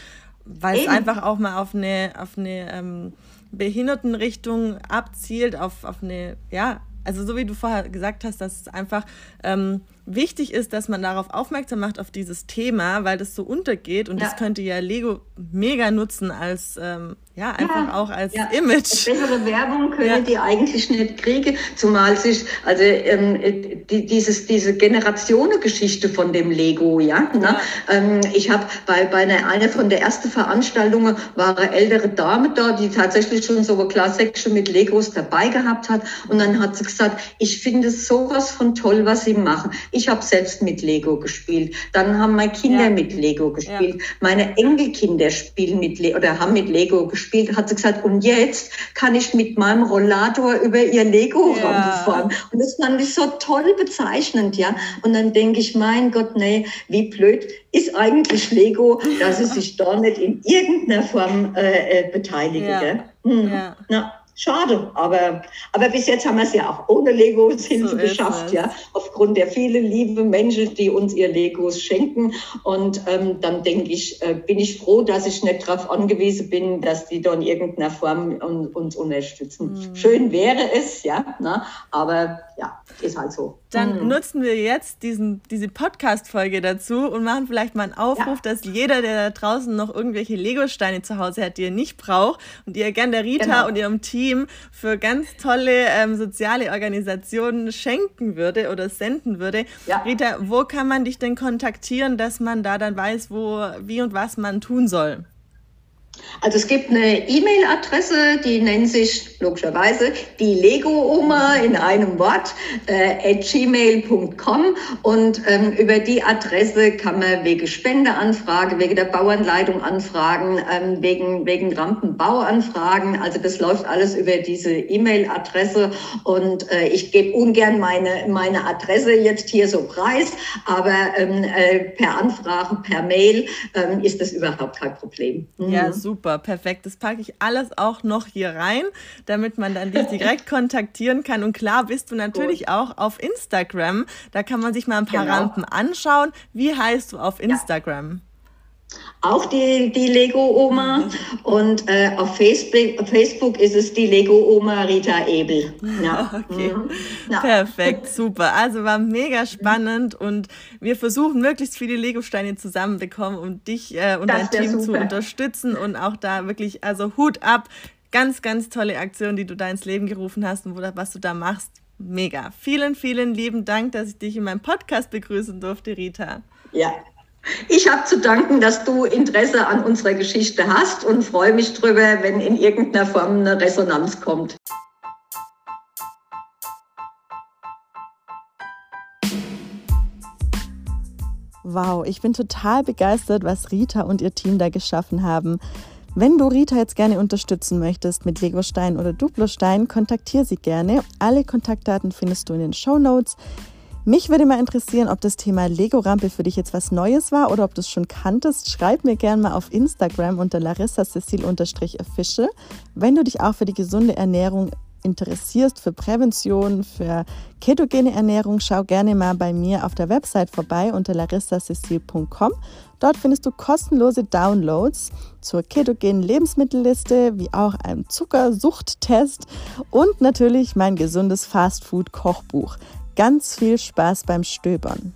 [0.46, 3.14] weil es einfach auch mal auf eine, auf eine ähm,
[3.52, 8.68] Behindertenrichtung abzielt, auf, auf eine, ja, also so wie du vorher gesagt hast, dass es
[8.68, 9.06] einfach
[9.44, 14.10] ähm, wichtig ist, dass man darauf aufmerksam macht, auf dieses Thema, weil das so untergeht
[14.10, 14.26] und ja.
[14.26, 17.94] das könnte ja Lego mega nutzen als, ähm, ja, einfach ja.
[17.96, 18.46] auch als ja.
[18.52, 19.06] Image.
[19.06, 23.40] Bessere Werbung können die eigentlich nicht kriegen, zumal sich, also ähm,
[23.90, 27.22] die, dieses, diese Generationengeschichte von dem Lego, ja.
[27.34, 27.58] Ne?
[27.90, 32.54] Ähm, ich habe bei, bei einer, einer von der ersten Veranstaltungen war eine ältere Dame
[32.54, 36.76] da, die tatsächlich schon so eine Class-Section mit Legos dabei gehabt hat und dann hat
[36.76, 39.72] sie gesagt, ich finde sowas von toll, was sie machen.
[39.94, 41.76] Ich habe selbst mit Lego gespielt.
[41.94, 42.90] Dann haben meine Kinder ja.
[42.90, 43.96] mit Lego gespielt.
[43.96, 44.06] Ja.
[44.22, 47.56] Meine Enkelkinder spielen mit Le oder haben mit Lego gespielt.
[47.56, 52.04] Hat sie gesagt, und jetzt kann ich mit meinem Rollator über ihr Lego ja.
[52.06, 52.32] fahren.
[52.52, 54.76] Und das fand ich so toll bezeichnend, ja.
[55.04, 59.78] Und dann denke ich, mein Gott, nee, wie blöd ist eigentlich Lego, dass es sich
[59.78, 62.70] da nicht in irgendeiner Form äh, äh beteilige.
[62.70, 63.06] Ja.
[63.24, 63.52] Hm.
[63.52, 63.78] Ja.
[63.90, 68.52] Na, Schade, aber, aber bis jetzt haben wir es ja auch ohne Legos so geschafft,
[68.52, 72.34] ja, aufgrund der vielen lieben Menschen, die uns ihr Legos schenken.
[72.64, 76.82] Und ähm, dann denke ich, äh, bin ich froh, dass ich nicht darauf angewiesen bin,
[76.82, 79.74] dass die da in irgendeiner Form un, uns unterstützen.
[79.74, 79.96] Mhm.
[79.96, 81.62] Schön wäre es, ja, ne?
[81.92, 83.60] aber ja, ist halt so.
[83.72, 84.08] Dann mhm.
[84.08, 88.52] nutzen wir jetzt diesen, diese Podcast-Folge dazu und machen vielleicht mal einen Aufruf, ja.
[88.52, 92.40] dass jeder, der da draußen noch irgendwelche Lego-Steine zu Hause hat, die er nicht braucht
[92.66, 93.68] und die er gerne der Rita genau.
[93.68, 99.66] und ihrem Team für ganz tolle ähm, soziale Organisationen schenken würde oder senden würde.
[99.88, 100.04] Ja.
[100.04, 104.14] Rita, wo kann man dich denn kontaktieren, dass man da dann weiß, wo, wie und
[104.14, 105.26] was man tun soll?
[106.42, 112.54] Also es gibt eine E-Mail-Adresse, die nennt sich logischerweise die Lego-Oma in einem Wort
[112.88, 119.82] äh, at gmail.com und ähm, über die Adresse kann man wegen Spendeanfrage, wegen der Bauanleitung
[119.82, 123.20] anfragen, ähm, wegen, wegen Rampenbau anfragen.
[123.22, 125.92] Also das läuft alles über diese E-Mail-Adresse
[126.24, 130.34] und äh, ich gebe ungern meine, meine Adresse jetzt hier so preis,
[130.66, 135.48] aber ähm, äh, per Anfrage, per Mail ähm, ist das überhaupt kein Problem.
[135.58, 135.70] Mhm.
[135.72, 136.86] Ja, super, perfekt.
[136.86, 138.84] Das packe ich alles auch noch hier rein,
[139.26, 141.44] damit man dann dich direkt kontaktieren kann.
[141.44, 142.70] Und klar bist du natürlich Gut.
[142.70, 144.06] auch auf Instagram.
[144.32, 145.38] Da kann man sich mal ein paar genau.
[145.38, 146.32] Rampen anschauen.
[146.54, 148.12] Wie heißt du auf Instagram?
[148.12, 148.33] Ja
[149.24, 150.98] auch die, die Lego-Oma.
[150.98, 151.12] Mhm.
[151.44, 155.74] Und äh, auf, Facebook, auf Facebook ist es die Lego-Oma Rita Ebel.
[156.02, 156.32] Ja.
[156.44, 156.74] Okay.
[156.74, 156.90] Mhm.
[157.30, 157.40] Ja.
[157.40, 158.54] Perfekt, super.
[158.54, 160.48] Also war mega spannend und
[160.80, 164.84] wir versuchen möglichst viele Lego-Steine zusammenbekommen, um dich äh, und das dein Team super.
[164.84, 167.70] zu unterstützen und auch da wirklich, also Hut ab.
[168.12, 171.34] Ganz, ganz tolle Aktion, die du da ins Leben gerufen hast und was du da
[171.34, 171.72] machst.
[171.98, 172.52] Mega.
[172.60, 176.42] Vielen, vielen lieben Dank, dass ich dich in meinem Podcast begrüßen durfte, Rita.
[176.72, 176.94] Ja,
[177.70, 182.22] ich habe zu danken, dass du Interesse an unserer Geschichte hast und freue mich drüber,
[182.22, 184.56] wenn in irgendeiner Form eine Resonanz kommt.
[191.66, 195.60] Wow, ich bin total begeistert, was Rita und ihr Team da geschaffen haben.
[196.14, 201.04] Wenn du Rita jetzt gerne unterstützen möchtest mit Legostein oder Duplostein, kontaktiere sie gerne.
[201.18, 203.36] Alle Kontaktdaten findest du in den Show Notes.
[204.06, 207.64] Mich würde mal interessieren, ob das Thema Lego-Rampe für dich jetzt was Neues war oder
[207.64, 208.70] ob du es schon kanntest.
[208.70, 212.50] Schreib mir gerne mal auf Instagram unter Larissa Cecil-official.
[212.96, 214.72] Wenn du dich auch für die gesunde Ernährung
[215.04, 217.24] interessierst, für Prävention, für
[217.62, 222.52] ketogene Ernährung, schau gerne mal bei mir auf der Website vorbei unter larissacecil.com.
[223.00, 229.46] Dort findest du kostenlose Downloads zur ketogenen Lebensmittelliste, wie auch einem Zuckersuchttest
[229.92, 232.76] und natürlich mein gesundes Fastfood-Kochbuch.
[233.16, 235.14] Ganz viel Spaß beim Stöbern.